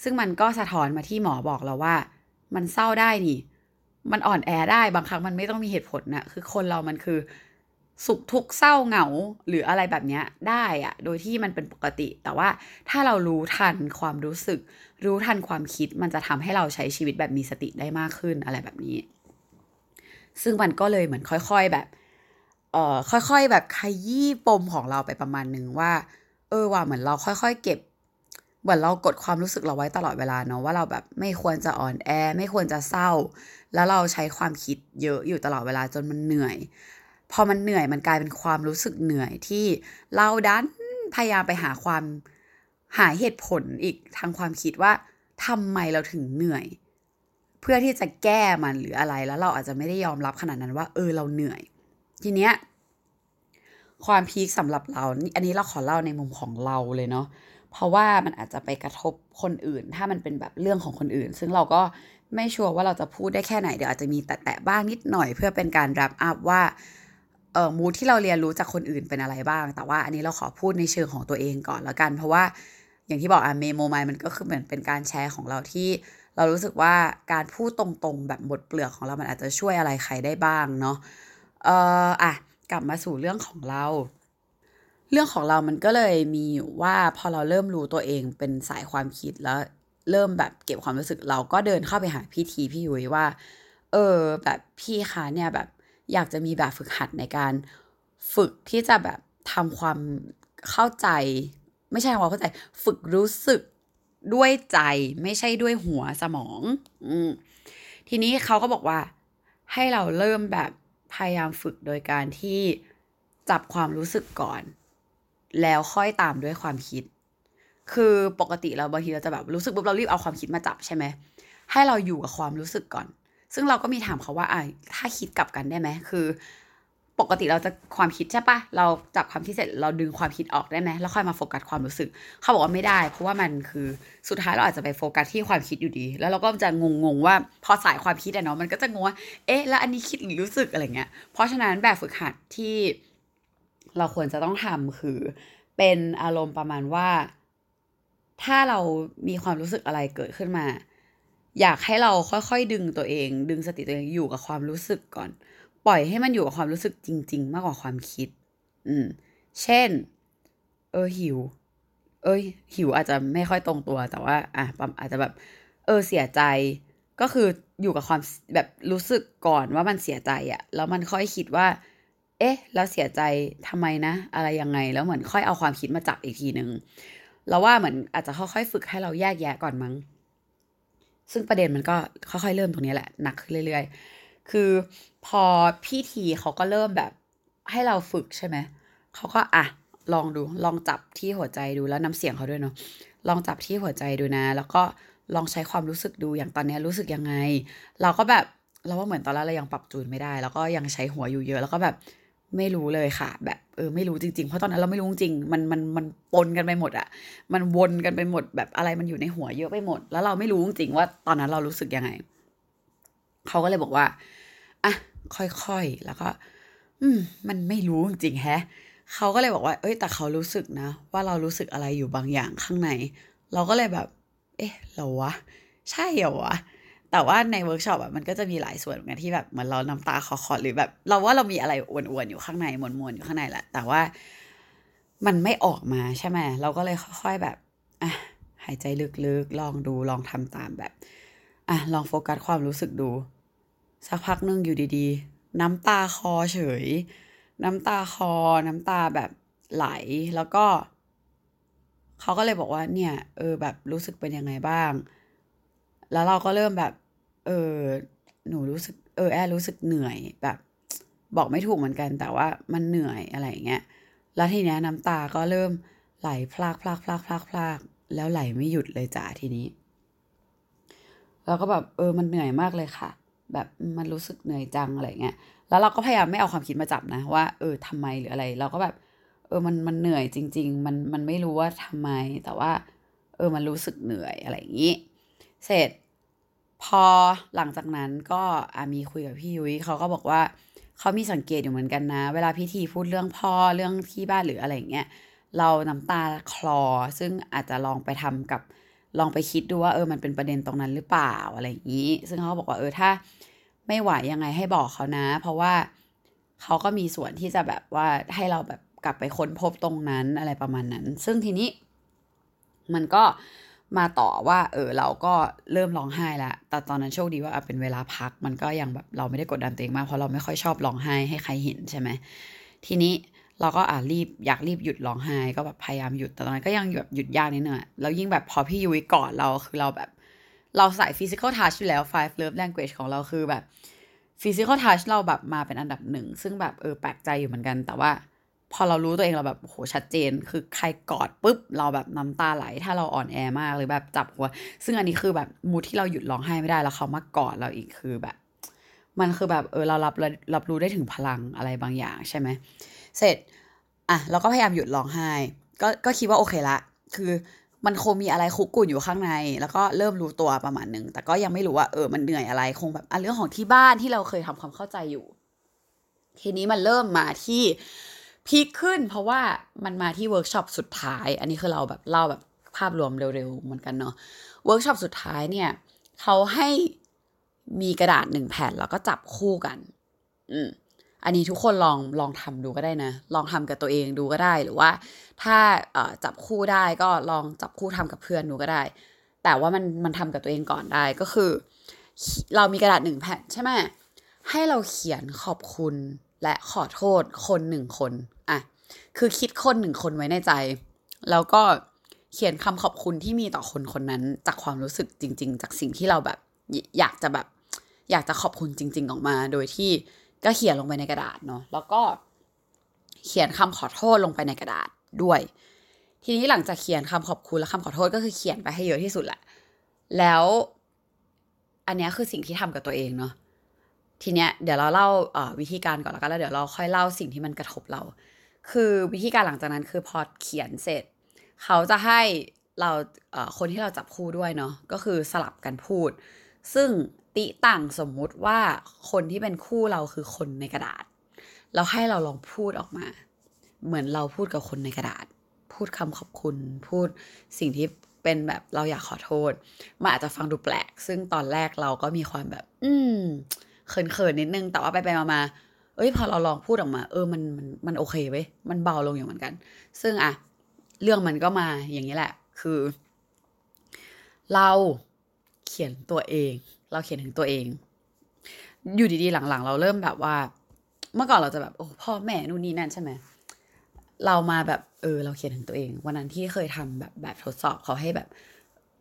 [0.02, 1.96] ซึ่งมันก็สะท้อนมาที่หมอบอกเราว่า
[2.54, 3.38] มันเศร้าได้นี่
[4.12, 7.18] มันอ่อนแอได้บางครั้งมันไม่ต้องมีเหตุผลนะคือคนเรามันคือ
[8.06, 9.06] สุขทุกข์เศร้าเหงา
[9.48, 12.48] หรืออะไรแบบนี้ได้อะโดยที่มันเป็นปกติ แต่ว่า
[12.88, 14.60] ถ้าเรารู้ทันความรู้สึก
[15.04, 18.96] รู้ทันความคิดมันจะทำให้เราใช้ชีวิตแบบมีสติได้มากขึ้นอะไรแบบนี้
[20.42, 21.86] ซึ่งมันก็เลยเหมือนค่อย ๆแบบ
[22.72, 25.92] เอ่อค่อยๆแบบขยี้ปมของเราไปประมาณหนึ่งว่า
[26.50, 27.78] เออว่าเหมือนเราค่อยๆ เก็บ
[28.62, 33.10] เหมือนเรากดความรู้สึกเราไว้ตลอดเวลาเนาะว่าเราแบบไม่ควรจะอ่อนแอ ไม่ควรจะเศร้า
[33.74, 36.56] แล้วเราใช้ความคิดเยอะอยู่ตลอดเวลาจนมันเหนื่อย
[37.32, 39.66] พอมันเหนื่อยมันกลายเป็นความรู้สึกเหนื่อยที่
[40.16, 40.64] เราดัน
[41.14, 42.02] พยายามไปหาความ
[42.98, 44.92] หาเหตุผลอีกทางความคิดว่า
[45.46, 46.64] ทำไมเราถึงเหนื่อย
[47.60, 51.62] เพื่อที่จะแก้มันหรืออะไรแล้วเราอาจจะไม่ได้ยอมรับขนาดนั้นว่า เออเราเหนื่อย
[52.24, 52.52] ทีเนี้ย
[54.06, 57.26] ความพีคสำหรับเรา อันนี้เราขอเล่าในมุมของเราเลยเนาะ
[57.72, 59.12] เพราะว่ามันอาจจะไปกระทบ
[59.42, 61.82] คนอื่น ถ้ามันเป็นแบบเรื่องของคนอื่น ซึ่งเราก็
[62.34, 66.60] ไม่ชัวร์ว่าเราจะพูดได้แค่ไหน เดี๋ยวอาจจะมีแตะๆบ้างนิดหน่อย เพื่อเป็นการรับอัพว่า
[67.54, 72.42] เออมูที่เราเรียนรู้จากคนอื่นเป็นอะไรบ้าง แต่ว่าอันนี้เราขอพูดในเชิงของตัวเองก่อนแล้วกัน เพราะว่า
[73.06, 75.88] อย่างที่บอกอะเมโมไมมันก็คือเหมือนเป็นการแชร์ของเราที่
[76.36, 76.94] เรารู้สึกว่า
[77.32, 80.96] การพูดตรงๆ แบบหมดเปลือกของเรา มันอาจจะช่วยอะไรใครได้บ้างเนาะ
[81.64, 81.76] เอ่
[82.06, 82.32] ออะ
[82.70, 83.86] กลับมาสู่เรื่องของเรา
[85.10, 86.46] เรื่องของเรามันก็เลยมี
[86.82, 89.58] ว่าพอเราเริ่มรู้ตัวเองเป็นสายความคิดแล้ว
[90.10, 93.26] เริ่มแบบเก็บความรู้สึกเราก็เดินเข้าไปหาพี่ทีพี่ยุ้ยว่า
[93.92, 95.68] เออแบบพี่คะเนี่ยแบบ
[96.12, 97.52] อยากจะมีแบบฝึกหัดในการ
[98.34, 99.18] ฝึกที่จะแบบ
[99.52, 99.98] ทำความ
[100.70, 101.08] เข้าใจ
[101.92, 102.46] ไม่ใช่ความเข้าใจ
[102.84, 103.60] ฝึกรู้สึก
[104.34, 104.78] ด้วยใจ
[105.22, 106.60] ไม่ใช่ด้วยหัวสมอง
[107.06, 107.30] อืม
[108.08, 108.98] ทีนี้เขาก็บอกว่า
[109.72, 110.70] ให้เราเริ่มแบบ
[111.14, 112.60] พยายามฝึกโดยการที่
[113.50, 114.62] จับความรู้สึกก่อน
[115.62, 117.04] แล้วค่อยตามด้วยความคิด
[117.92, 121.04] คือปกติเราบางทีเราจะแบบรู้สึกปุ๊บเรารีบเอาความคิดมาจับใช่ไหม
[121.72, 123.06] ให้เราอยู่กับความรู้สึกก่อน
[123.54, 124.62] ซึ่งเราก็มีถามเขาว่าอะ
[124.94, 126.26] ถ้าคิดกลับกันได้ไหมคือ
[127.22, 128.86] ปกติเราจะความคิดใช่ปะเรา
[129.16, 132.08] จับความคิดเสร็จเราดึงความคิดออกได้ไหมแล้วค่อยมาโฟกัสความรู้สึก
[132.40, 133.86] เขาบอกว่าไม่ได้ เพราะว่ามันคือ
[134.28, 136.68] สุดท้ายเราอาจจะไปโฟกัสที่ความคิดอยู่ดี แล้วเราก็จะ
[137.04, 139.14] งงๆว่าพอสายความคิดอะเนาะมันก็จะงงว่า
[139.46, 142.74] เอ๊ะแล้วอันนี้คิดหรือรู้สึกอะไรเงี้ย เพราะฉะนั้นแบบฝึกหัดที่
[143.98, 145.18] เราควรจะต้องทำคือ
[145.76, 147.08] เป็นอารมณ์ประมาณว่า
[148.42, 148.78] ถ้าเรา
[149.28, 150.66] มีความรู้สึกอะไรเกิดขึ้นมา
[151.60, 155.30] อยากให้เราค่อยๆ ดึงตัวเอง ดึงสติตัวเองอยู่กับความรู้สึกก่อน
[155.86, 158.28] ปล่อยให้มันอยู่กับความรู้สึกจริง ๆ มากกว่าความคิด
[158.88, 159.06] อืม
[159.62, 159.90] เช่น
[160.92, 161.38] เออหิว
[162.24, 162.42] เอ้ย
[162.74, 164.64] หิวอาจจะไม่ค่อยตรงตัว แต่ว่า อะ
[165.00, 165.32] อาจจะแบบ
[165.86, 166.40] เออเสียใจ
[167.20, 167.46] ก็คือ
[167.82, 168.20] อยู่กับความ
[168.54, 171.66] แบบรู้สึกก่อนว่ามันเสียใจอะแล้วมันค่อยคิดว่า
[172.38, 173.20] เอ๊ะ แล้วเสียใจ
[173.68, 176.68] ทำไมนะ อะไรยังไง แล้วเหมือนค่อยเอาความคิดมาจับอีกทีหนึ่ง
[177.48, 179.94] เราว่าเหมือนอาจจะค่อยๆฝึกให้เราแยกแยะก่อนมั้ง
[181.32, 181.96] ซึ่งประเด็นมันก็
[182.30, 184.70] ค่อยๆเริ่มตรงนี้แหละหนักขึ้นเรื่อย ๆ คือ
[185.26, 185.42] พอ
[185.84, 187.12] พี่ทีเขาก็เริ่มแบบ
[187.70, 188.56] ให้เราฝึกใช่ไหม
[189.14, 189.64] เขาก็อะ
[190.12, 192.74] ลองดูลองจับที่หัวใจดูแล้วน้ำเสียงเขาด้วยเนาะ
[193.28, 194.82] ลองจับที่หัวใจดูนะ แล้วก็
[195.34, 197.32] ลองใช้ความรู้สึกดูอย่างตอนนี้รู้สึกยังไง
[198.02, 198.44] เราก็แบบ
[198.86, 201.94] เราว่าเหมือนตอนแรกเรายังปรับจูนไม่ได้ แล้วก็ยังใช้หัวอยู่เยอะ แล้วก็แบบ
[202.56, 207.06] ไม่รู้เลยค่ะ แบบเออไม่รู้จริงๆ เพราะตอนนั้นเราไม่รู้จริงมันมันมันปนกันไปหมดอะ
[207.52, 212.10] มันวนกันไปหมดแบบอะไรมันอยู่ในหัวเยอะไปหมด แล้วเราไม่รู้จริงว่าตอนนั้นเรารู้สึกยังไง
[213.48, 214.04] เขาก็เลยบอกว่า
[214.84, 214.92] อะ
[215.36, 216.28] ค่อยๆ แล้วก็
[217.00, 217.18] อืม
[217.48, 218.62] มันไม่รู้จริงๆแฮะ
[219.14, 222.90] เขาก็เลยบอกว่า เอ้ย แต่เขารู้สึกนะ ว่าเรารู้สึกอะไรอยู่บางอย่างข้างใน
[223.54, 224.06] เราก็เลยแบบ
[224.58, 225.32] เอ๊ะหรอวะ
[225.90, 226.54] ใช่เหรอวะ
[227.10, 234.00] แต่ว่าในเวิร์กช็อปอะมันก็จะมีหลายส่วนเหมือนกันที่แบบเหมือนเราน้ำตาคลอๆหรือแบบ เราว่าเรามีอะไรมวนๆอยู่ข้างในมวนๆอยู่ข้างในแหละ แต่ว่า
[235.26, 237.56] มันไม่ออกมาใช่ไหมเราก็เลยค่อย ๆแบบ
[238.02, 238.10] อะ
[238.64, 238.86] หายใจ
[239.26, 240.92] ลึกๆ ลองดูลองทำตามแบบ
[241.70, 243.10] อะลองโฟกัสความรู้สึกดู
[244.06, 246.84] สักพักนึงอยู่ดีๆ น้ำตาคอเฉย
[247.64, 248.32] น้ำตาคอ
[248.66, 249.30] น้ำตาแบบ
[249.74, 249.86] ไหล
[250.36, 250.64] แล้วก็
[252.20, 254.92] เขาก็เลยบอกว่าเนี่ย เออแบบรู้สึกเป็นยังไงบ้าง
[256.12, 256.92] แล้วเราก็เริ่มแบบ
[257.46, 257.76] เออ
[258.48, 260.58] หนูรู้สึก เออแอรู้สึกเหนื่อยแบบ
[261.36, 263.82] บอกไม่ถูกเหมือนกัน แต่ว่ามันเหนื่อยอะไรอย่างเงี้ย
[264.36, 265.70] แล้วทีเนี้ยน้ำตาก็เริ่ม
[266.20, 267.78] ไหลพลากพลากพลากพลากพลาก
[268.14, 269.66] แล้วไหลไม่หยุดเลยจ้าทีนี้
[271.46, 273.10] เราก็แบบเออมันเหนื่อยมากเลยค่ะ
[273.52, 273.66] แบบ
[273.98, 275.34] มันรู้สึกเหนื่อยจังอะไรเงี้ย
[275.68, 278.94] แล้วเราก็พยายามไม่เอาความคิดมาจับนะว่าเออทำไมหรืออะไร เราก็แบบ
[279.48, 282.10] เออมันมันเหนื่อยจริง ๆ มันมันไม่รู้ว่าทำไม
[282.44, 282.70] แต่ว่า
[283.36, 284.94] เออมันรู้สึกเหนื่อยอะไรอย่างนี้
[285.64, 285.90] เสร็จ
[286.84, 287.04] พอ
[287.56, 288.42] หลังจากนั้นก็
[288.76, 290.40] อามีคุยกับพี่ยุ้ยเขาก็บอกว่า
[290.98, 295.06] เขามีสังเกตอยู่เหมือนกันนะ เวลาพี่ทีพูดเรื่องพ่อเรื่องที่บ้านหรืออะไรเงี้ย
[295.58, 296.82] เราน้ำตาคลอ
[297.18, 298.60] ซึ่งอาจจะลองไปทำกับ
[299.18, 303.10] ลองไปคิดดูว่าเออมันเป็นประเด็นตรงนั้นหรือเปล่าอะไรอย่างนี้ ซึ่งเขาบอกว่าเออถ้า
[303.88, 305.72] ไม่ไหวยังไงให้บอกเขานะ เพราะว่า
[306.62, 311.68] เขาก็มีส่วนที่จะแบบว่าให้เราแบบกลับไปค้นพบตรงนั้นอะไรประมาณนั้น ซึ่งทีนี้
[312.94, 313.24] มันก็
[313.98, 315.34] มาต่อว่า เออเราก็
[315.72, 322.08] เริ่มร้องไห้ละแต่ตอนนั้นโชคดีว่าเป็นเวลาพัก มันก็ยังแบบเราไม่ได้กดดันตัวเองมากเพราะเราไม่ค่อยชอบร้องไห้ให้ใครเห็นใช่ไหม
[322.86, 323.12] ทีนี้
[323.60, 330.10] เราก็อ่ารีบอยากรีบหยุดร้องไห้ก็แบบพยายามหยุดแต่ตอนนั้นก็ยังแบบหยุดยากนิดหน่อยแล้วยิ่งแบบพอพี่ยุ้ยกอดเราคือเราแบบ
[330.76, 333.62] เราใส่ physical touch อยู่แล้ว five love language ของเราคือแบบ
[334.42, 338.10] physical touch เราแบบมาเป็นอันดับหนึ่ง ซึ่งแบบเออแปลกใจอยู่เหมือนกัน แต่ว่า
[338.72, 344.46] พอเรารู้ตัวเองเราแบบโหชัดเจน คือใครกอดปุ๊บเราแบบน้ำตาไหล ถ้าเราอ่อนแอมากหรือแบบจับหัว
[344.84, 348.36] ซึ่งอันนี้คือแบบมูที่เราหยุดร้องไห้ไม่ได้แล้วเขามากอดเราอีกคือแบบ
[349.20, 350.14] มันคือแบบเออเรารับ
[350.54, 352.48] รับรู้ได้ถึงพลังอะไรบางอย่างใช่ไหม
[353.18, 353.36] เสร็จ
[354.10, 355.30] อะเราก็พยายามหยุดร้องไห้
[355.82, 356.78] ก็ก็คิดว่าโอเคละ
[357.14, 357.32] คือ
[357.86, 365.24] มันคงมีอะไรคุกรุ่นอยู่ข้างใน แล้วก็เริ่มรู้ตัวประมาณหนึ่งแต่ก็ยังไม่รู้ว่าเออมันเรื่องอะไรคงแบบอะเรื่องของที่บ้านที่เราเคยทำความเข้าใจอยู่
[366.40, 367.62] ทีนี้มันเริ่มมาที่
[368.46, 369.40] peak ขึ้น เพราะว่า
[369.84, 372.42] มันมาที่เวิร์กช็อปสุดท้าย อันนี้คือเราแบบเล่าแบบ
[372.76, 374.14] ภาพรวมเร็วๆเหมือนกันเนาะ
[374.64, 375.70] เวิร์กช็อปสุดท้ายเนี่ย
[376.22, 376.68] เขาให้
[377.82, 379.78] มีกระดาษหนึ่งแผ่นแล้วก็จับคู่กัน
[380.52, 380.68] อืม
[381.24, 384.90] อันนี้ทุกคนลองลองทำดูก็ได้นะ ลองทำกับตัวเองดูก็ได้หรือว่า
[385.42, 385.56] ถ้า
[386.24, 388.82] จับคู่ได้ก็ลองจับคู่ทำกับเพื่อนดูก็ได้
[389.44, 391.50] แต่ว่ามันมันทำกับตัวเองก่อนได้ก็คือ
[392.56, 393.70] เรามีกระดาษหนึ่งแผ่นใช่ไหม
[394.50, 395.94] ให้เราเขียนขอบคุณ
[396.42, 398.12] และขอโทษคนหนึ่งคน
[398.50, 398.58] อะ
[399.18, 400.52] คือคิดคนหนึ่งคนไว้ในใจ
[401.30, 401.62] แล้วก็
[402.32, 406.38] เขียนคำขอบคุณที่มีต่อคนคนนั้น จากความรู้สึกจริง ๆ จากสิ่งที่เราแบบ
[406.98, 407.46] อยากจะแบบ
[408.10, 409.90] อยากจะขอบคุณจริง ๆ ออกมา โดยที่
[410.44, 412.00] ก็เขียนลงไปในกระดาษเนาะแล้วก็
[413.26, 414.88] เขียนคำขอโทษลงไปในกระดาษ
[415.22, 415.40] ด้วย
[416.24, 419.40] ทีนี้หลังจากเขียนคำขอบคุณและคำขอโทษก็คือเขียนไปให้เยอะที่สุดแหละ
[420.18, 420.44] แล้ว
[421.86, 423.32] อันนี้คือสิ่งที่ทำกับตัวเองเนาะ
[424.22, 425.08] ทีเนี้ยเดี๋ยวเราเล่า
[425.60, 428.02] วิธีการก่อนแล้วกันแล้วเดี๋ยวเราค่อยเล่าสิ่งที่มันกระทบเรา
[428.70, 431.04] คือวิธีการหลังจากนั้นคือพอเขียนเสร็จ
[431.64, 432.20] เขาจะให้
[432.80, 432.90] เรา
[433.58, 436.10] คนที่เราจับคู่ด้วยเนาะก็คือสลับกันพูด
[436.74, 436.88] ซึ่ง
[437.36, 438.58] ติต่างสมมุติว่า
[439.10, 441.04] คนที่เป็นคู่เราคือคนในกระดาษ
[441.74, 443.06] เราให้เราลองพูดออกมา
[443.86, 445.24] เหมือนเราพูดกับคนในกระดาษ
[445.72, 446.56] พูดคำขอบคุณ
[446.88, 447.08] พูด
[447.58, 447.86] สิ่งที่
[448.22, 449.52] เป็นแบบเราอยากขอโทษ
[450.02, 453.18] มันอาจจะฟังดูแปลก ซึ่งตอนแรกเราก็มีความแบบ อืม
[453.88, 455.40] เขินๆนิดนึง แต่ว่าไปไปมา
[455.96, 459.52] เอ้ยพอเราลองพูดออกมา เออมันมันมันโอเคเว้ยมันเบาลงอย่างเหมือนกัน
[460.02, 460.32] ซึ่งอะ
[461.02, 462.80] เรื่องมันก็มาอย่างนี้แหละ คือ
[464.54, 464.70] เรา
[465.66, 466.52] เขียนตัวเอง
[466.92, 467.64] เราเขียนถึงตัวเอง
[468.96, 470.34] อยู่ดีๆ หลังๆ เราเริ่มแบบว่า
[471.16, 473.10] เมื่อก่อนเราจะแบบโอ้พ่อแม่นู่นนี่นั่นใช่ไหม
[474.26, 478.28] เรามาแบบเออเราเขียนถึงตัวเอง วันนั้นที่เคยทำแบบแบบทดสอบเขาให้แบบ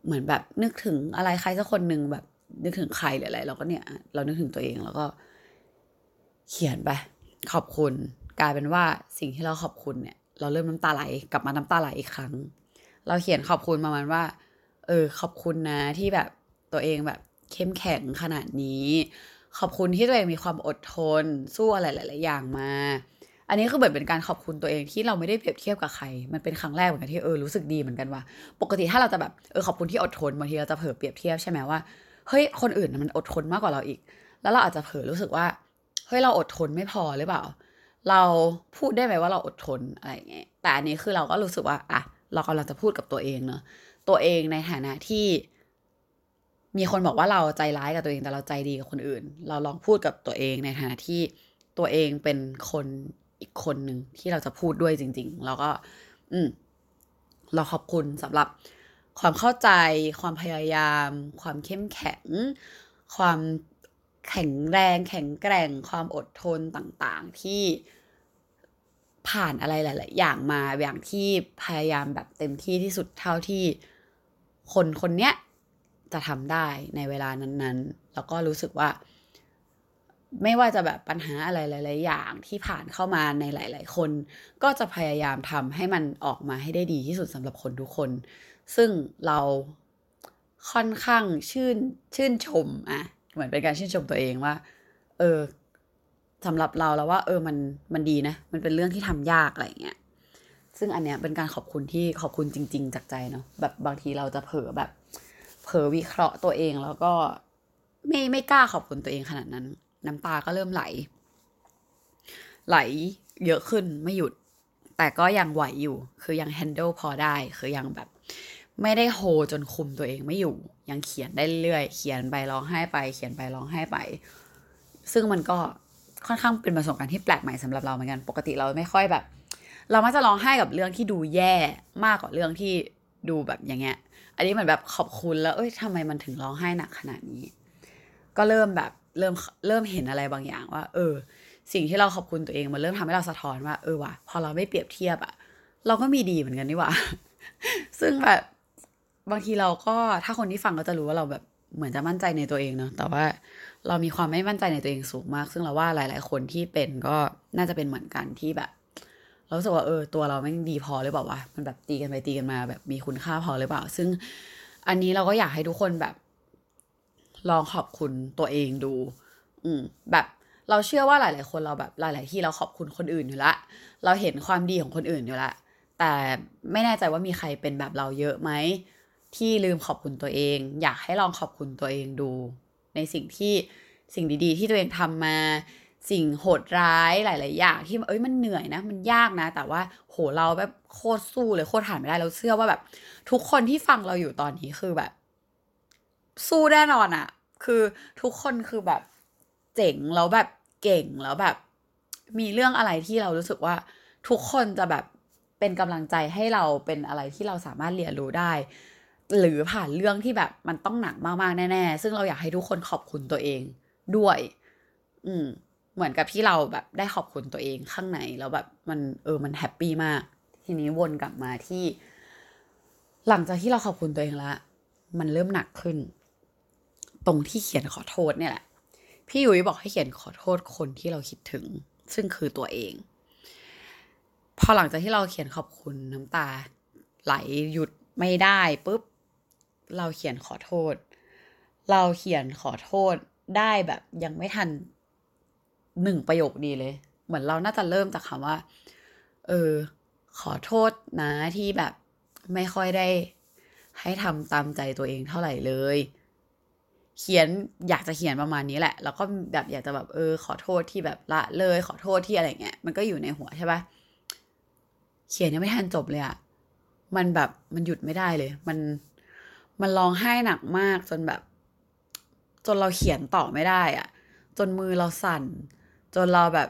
[0.05, 2.23] เหมือนแบบนึกถึงอะไรใครสักคนหนึ่งแบบ
[2.63, 5.05] นึกถึงใครหรืออะไรเราก็เนี่ย เรานึกถึงตัวเองแล้วก็
[6.49, 6.89] เขียนไป
[7.51, 7.93] ขอบคุณ
[8.39, 8.83] กลายเป็นว่า
[9.19, 12.33] สิ่งที่เราขอบคุณเนี่ย เราเริ่มน้ำตาไหลกลับมาน้ำตาไหลอีกครั้ง
[13.07, 14.23] เราเขียนขอบคุณประมาณว่า
[14.87, 16.27] เออ ขอบคุณนะที่แบบ
[16.73, 17.19] ตัวเองแบบ
[17.53, 18.87] เข้มแข็งขนาดนี้
[19.59, 21.23] ขอบคุณที่ตัวเองมีความอดทน
[21.55, 22.71] สู้อะไรหลาย ๆ อย่างมา
[23.49, 28.21] อันนี้คือเหมือนเป็นการขอบคุณตัวเองที่เราไม่ได้เปรียบเทียบกับใคร มันเป็นครั้งแรกเหมือนกันที่เออรู้สึกดีเหมือนกันว่า
[28.61, 31.79] ปกติถ้าเราจะแบบเออขอบคุณที่อดทนบางทีเราจะเผลอเปรียบเทียบใช่ไหมว่า
[32.29, 33.99] เฮ้ยคนอื่นมันอดทนมากกว่าเราอีก
[34.41, 35.45] แล้วเราอาจจะเผลอรู้สึกว่า
[36.07, 37.43] เฮ้ยเราอดทนไม่พอหรือเปล่า
[38.09, 38.21] เรา
[38.77, 42.01] พูดได้ไหมว่าเราอดทนอะไรอย่างเงี้ยแต่อันนี้คือเราก็รู้สึกว่าอะ
[42.33, 43.61] เรากำลังจะพูดกับตัวเองเนาะ
[44.09, 45.25] ตัวเองในฐานะที่
[46.77, 51.21] มีคนบอกว่าเราใจร้ายกับตัวเองแต่เราใจดีกับคนอื่น เราลองพูดกับตัวเองในฐานะที่
[51.77, 52.37] ตัวเองเป็น
[52.71, 52.85] คน
[53.41, 55.69] อีกคนหนึ่งที่เราจะพูดด้วยจริง ๆ แล้วก็
[56.31, 56.47] อืม
[57.55, 58.47] เราขอบคุณสำหรับ
[59.19, 59.69] ความเข้าใจ
[60.21, 61.09] ความพยายาม
[61.41, 62.25] ความเข้มแข็ง
[63.15, 63.39] ความ
[64.29, 67.63] แข็งแรง แข็งแกร่ง ความอดทนต่างๆ ที่
[69.29, 71.27] ผ่านอะไรหลาย ๆ อย่างมาอย่างที่
[71.63, 73.63] พยายามแบบเต็มที่ที่สุดเท่าที่
[74.73, 75.33] คนคนเนี้ย
[76.13, 78.89] จะทำได้ในเวลานั้นๆ แล้วก็รู้สึกว่า
[80.43, 84.09] ไม่ว่าจะแบบปัญหาอะไรหลาย ๆ อย่างที่ผ่านเข้ามาในหลาย ๆ คน
[84.63, 88.09] ก็จะพยายามทำให้มันออกมาให้ได้ดีที่สุดสำหรับคนทุกคน
[88.75, 88.89] ซึ่ง
[89.27, 89.39] เรา
[90.71, 91.77] ค่อนข้างชื่น
[92.15, 93.01] ชื่นชมอะ
[93.33, 94.53] เหมือนเป็นการชื่นชมตัวเองว่า
[95.19, 95.39] เออ
[96.45, 97.57] สำหรับเราแล้วว่า เออมัน
[97.93, 99.97] มันดีนะ มันเป็นเรื่องที่ทำยากอะไรเงี้ย
[100.79, 104.89] ซึ่งอันเนี้ยเป็นการขอบคุณที่ขอบคุณจริง ๆ จากใจเนาะแบบบางทีเราจะเผลอแบบ
[105.71, 107.13] ผลอวิเคราะห์ตัวเองแล้วก็
[108.07, 109.65] ไม่ไม่กล้าขอบคุณตัวเองขนาดนั้น
[110.05, 110.83] น้ำตาก็เริ่มไหล
[112.69, 112.77] ไหล
[113.45, 114.31] เยอะขึ้นไม่หยุด
[114.97, 118.07] แต่ก็ยังไหวอยู่ คือยังแฮนเดิลพอได้ คือยังแบบ
[118.81, 119.19] ไม่ได้โฮ
[119.51, 120.55] จนคุมตัวเองไม่อยู่
[120.89, 123.97] ยังเขียนได้เรื่อยเขียนไปร้องไห้ไป เขียนไปร้องไห้ไป
[125.13, 125.57] ซึ่งมันก็
[126.27, 129.23] ค่อนข้างเป็นประสบการณ์ที่แปลกใหม่สำหรับเราเหมือนกัน ปกติเราไม่ค่อยแบบ
[129.91, 131.53] เรามักจะร้องไห้กับเรื่องที่ดูแย่
[132.05, 132.73] มากกว่าเรื่องที่
[133.29, 133.97] ดูแบบอย่างเงี้ย
[134.35, 137.43] อันนี้เหมือนแบบขอบคุณแล้ว เอ้ยทำไมมันถึงร้องไห้หนักขนาดนี้
[138.37, 139.33] ก็เริ่มแบบเริ่ม
[139.67, 141.13] เริ่มเห็นอะไรบางอย่างว่า เออ
[141.73, 145.33] สิ่งที่เราขอบคุณตัวเองมันเริ่มทำให้เราสะท้อนว่าเออว่ะพอเราไม่เปรียบเทียบอะ
[145.87, 146.91] เราก็มีดีเหมือนกันนี่หว่า
[147.99, 148.41] ซึ่งแบบ
[149.31, 151.43] บางทีเราก็ถ้าคนที่ฟังก็จะรู้ว่าเราแบบ
[151.75, 153.23] เหมือนจะมั่นใจในตัวเองเนาะแต่ว่า
[153.87, 157.17] เรามีความไม่มั่นใจในตัวเองสูงมาก ซึ่งเราว่าหลาย ๆ คนที่เป็นก็
[157.57, 158.69] น่าจะเป็นเหมือนกันที่แบบ
[159.51, 164.07] เราสึกว่าเออตัวเราไม่ดีพอหรือเปล่าวะมันแบบตีกันไปตีกันมา แบบมีคุณค่าพอหรือเปล่า ซึ่ง
[164.87, 166.15] อันนี้เราก็อยากให้ทุกคนแบบ
[167.49, 168.93] ลองขอบคุณตัวเองดู
[169.63, 170.25] อืม แบบ
[170.69, 173.53] เราเชื่อว่าหลาย ๆ คนเราแบบหลาย ๆ ที่เราขอบคุณคนอื่นอยู่ละ
[174.03, 175.51] เราเห็นความดีของคนอื่นอยู่ละ
[175.99, 176.11] แต่
[176.71, 178.51] ไม่แน่ใจว่ามีใครเป็นแบบเราเยอะไหม
[179.35, 182.31] ที่ลืมขอบคุณตัวเอง อยากให้ลองขอบคุณตัวเองดู
[182.95, 183.53] ในสิ่งที่
[184.15, 185.37] สิ่งดี ๆ ที่ตัวเองทำมา
[186.09, 192.81] สิ่งโหดร้ายหลาย ๆ อย่างที่เอ้ยมันเหนื่อยนะ มันยากนะ แต่ว่าโหเราแบบโคตรสู้เลยโคตรผ่านไม่ได้เราเชื่อว่าแบบ
[193.31, 195.11] ทุกคนที่ฟังเราอยู่ตอนนี้คือแบบ
[196.47, 197.27] สู้แน่นอนอะ
[197.63, 197.81] คือ
[198.21, 199.01] ทุกคนคือแบบ
[199.75, 200.47] เจ๋งแล้วแบบ
[200.83, 201.55] เก่งแล้วแบบ
[202.39, 203.75] มีเรื่องอะไรที่เรารู้สึกว่า
[204.29, 205.03] ทุกคนจะแบบ
[205.59, 208.51] เป็นกำลังใจให้เราเป็นอะไรที่เราสามารถเรียนรู้ได้
[209.39, 213.61] หรือผ่านเรื่องที่แบบมันต้องหนักมาก ๆ แน่ ๆ ซึ่งเราอยากให้ทุกคนขอบคุณตัวเอง
[214.17, 214.39] ด้วย
[215.27, 215.45] อืม
[215.95, 220.21] เหมือนกับที่เราแบบได้ขอบคุณตัวเองข้างในแล้วแบบมันเออมัน happy มาก
[220.65, 221.83] ทีนี้วนกลับมาที่
[223.29, 224.55] หลังจากที่เราขอบคุณตัวเองแล้ว
[225.19, 225.97] มันเริ่มหนักขึ้น
[227.27, 228.63] ตรงที่เขียนขอโทษเนี่ยแหละ
[229.27, 231.65] พี่ยุ้ยบอกให้เขียนขอโทษคนที่เราคิดถึง
[232.13, 232.93] ซึ่งคือตัวเอง
[234.59, 236.47] พอหลังจากที่เราเขียนขอบคุณน้ำตา
[237.25, 237.33] ไหล
[237.73, 239.01] หยุดไม่ได้ปุ๊บ
[239.97, 240.95] เราเขียนขอโทษ
[241.91, 243.15] เราเขียนขอโทษ
[243.57, 244.69] ได้แบบยังไม่ทัน
[246.03, 246.93] หนึ่งประโยคดีเลย
[247.27, 248.57] เหมือนเราน่าจะเริ่มจากคำว่า
[249.47, 249.71] เออ
[250.39, 251.93] ขอโทษนะที่แบบ
[252.53, 253.07] ไม่ค่อยได้
[253.99, 255.97] ให้ทำตามใจตัวเองเท่าไหร่เลย
[257.19, 257.47] เขียน
[257.89, 263.79] อยากจะเขียนประมาณนี้แหละ แล้วก็แบบอยากจะแบบเออ ขอโทษที่แบบละเลย ขอโทษที่อะไรเงี้ย มันก็อยู่ในหัวใช่ปะ
[265.31, 266.35] เขียนยังไม่ทันจบเลยอะ
[267.15, 268.77] มันแบบมันหยุดไม่ได้เลย มัน
[269.81, 271.41] มันร้องไห้หนักมากจนแบบ
[272.65, 274.07] จนเราเขียนต่อไม่ได้อะ
[274.57, 275.43] จนมือเราสั่น
[276.15, 276.69] จนเราแบบ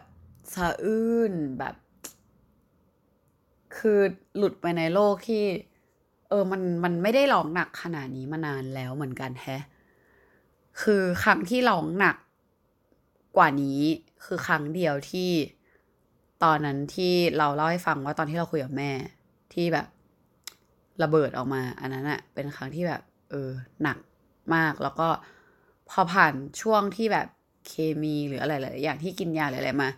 [0.54, 1.76] สะอื้นแบบ
[3.78, 4.00] คือ
[4.38, 5.44] หลุดไปในโลกที่
[6.30, 9.64] เออมันมันไม่ได้ร้องหนักขนาดนี้มานานแล้วเหมือนกันแฮะ
[10.82, 12.16] คือครั้งที่ร้องหนัก
[13.38, 13.80] กว่านี้
[14.26, 15.30] คือครั้งเดียวที่
[16.44, 18.92] ตอนนั้นที่เราเล่าให้ฟังว่าตอนที่เราคุยกับแม่
[19.54, 19.88] ที่แบบ
[21.04, 23.50] ระเบิดออกมา อันนั้นอะเป็นครั้งที่แบบ เออ
[23.84, 23.98] หนัก
[24.56, 25.08] มากแล้วก็
[25.90, 27.28] พอผ่านช่วงที่แบบ
[27.68, 29.90] เคมีหรืออะไรหลายอย่างที่กินยาหรืออะไรมา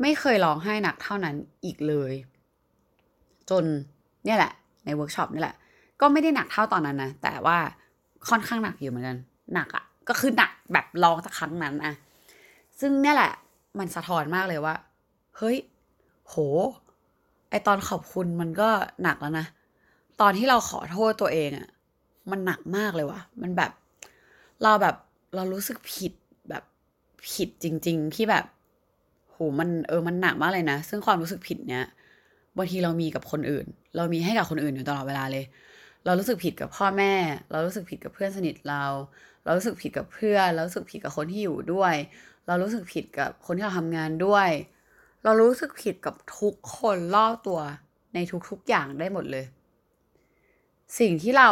[0.00, 2.12] ไม่เคยร้องไห้หนักเท่านั้นอีกเลย
[3.50, 3.64] จน
[4.24, 4.52] เนี่ยแหละ
[4.84, 5.56] ในเวิร์กช็อปนี่แหละ
[6.00, 7.58] ก็ไม่ได้หนักเท่าตอนนั้นนะแต่ว่า
[8.28, 9.18] ค่อนข้างหนักอยู่เหมือนกัน
[9.54, 11.94] หนักอะก็คือหนักแบบร้องจากครั้งนั้นอะ
[12.80, 13.32] ซึ่งเนี่ยแหละ
[13.78, 14.74] มันสะท้อนมากเลยว่า
[15.36, 15.56] เฮ้ย
[16.26, 16.34] โห
[17.50, 18.68] ไอตอนขอบคุณมันก็
[19.02, 19.46] หนักแล้วนะ
[20.20, 21.68] ตอนที่เราขอโทษตัวเองอะ
[22.30, 23.70] มันหนักมากเลยว่ะ มันแบบ
[24.62, 24.96] เราแบบ
[25.34, 26.12] เรารู้สึกผิด
[27.28, 28.44] ผิดจริง ๆ ที่แบบ
[29.30, 31.86] โหมันเออมันหนักมากเลยนะ ซึ่งความรู้สึกผิดเนี้ย
[32.56, 35.44] บางทีเรามีกับคนอื่น เรามีให้กับคนอื่นอยู่ตลอดเวลาเลย
[36.04, 37.12] เรารู้สึกผิดกับพ่อแม่
[37.50, 38.84] เรารู้สึกผิดกับเพื่อนสนิทเรา
[39.44, 41.94] เรารู้สึกผิดกับเพื่อนเรารู้สึกผิดกับคนที่อยู่ด้วย
[42.46, 44.48] เรารู้สึกผิดกับคนที่เราทำงานด้วย
[45.24, 47.60] เรารู้สึกผิดกับทุกคนรอบตัว
[48.14, 49.44] ในทุกๆอย่างได้หมดเลย
[50.98, 51.50] สิ่งที่เรา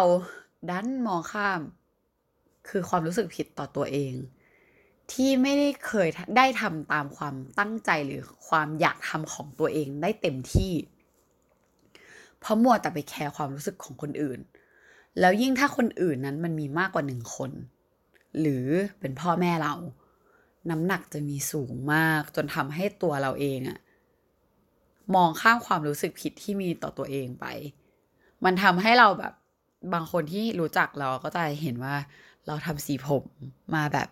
[0.71, 1.61] ดันมองข้าม
[2.69, 4.13] คือความรู้สึกผิดต่อตัวเอง
[5.13, 10.73] ที่ไม่ได้เคยได้ทำตามความตั้งใจหรือความอยากทำของตัวเองได้เต็มที่
[12.41, 14.41] เพราะมัวแต่ไปแคร์ความรู้สึกของคนอื่น
[15.21, 17.51] แล้วยิ่งถ้าคนอื่นนั้นมันมีมากกว่าหนึ่งคน
[18.41, 18.67] หรือ
[19.01, 19.75] เป็นพ่อแม่เรา
[20.71, 23.79] น้ำหนักจะมีสูงมากจนทำให้ตัวเราเองอะ
[25.15, 27.47] มองข้ามความรู้สึกผิดที่มีต่อตัวเองไป
[28.45, 29.35] มันทำให้เราแบบ
[29.93, 31.97] บางคนที่รู้จักเราก็จะเห็นว่า
[32.47, 33.25] เราทำสีผม
[33.75, 34.09] มาแบบ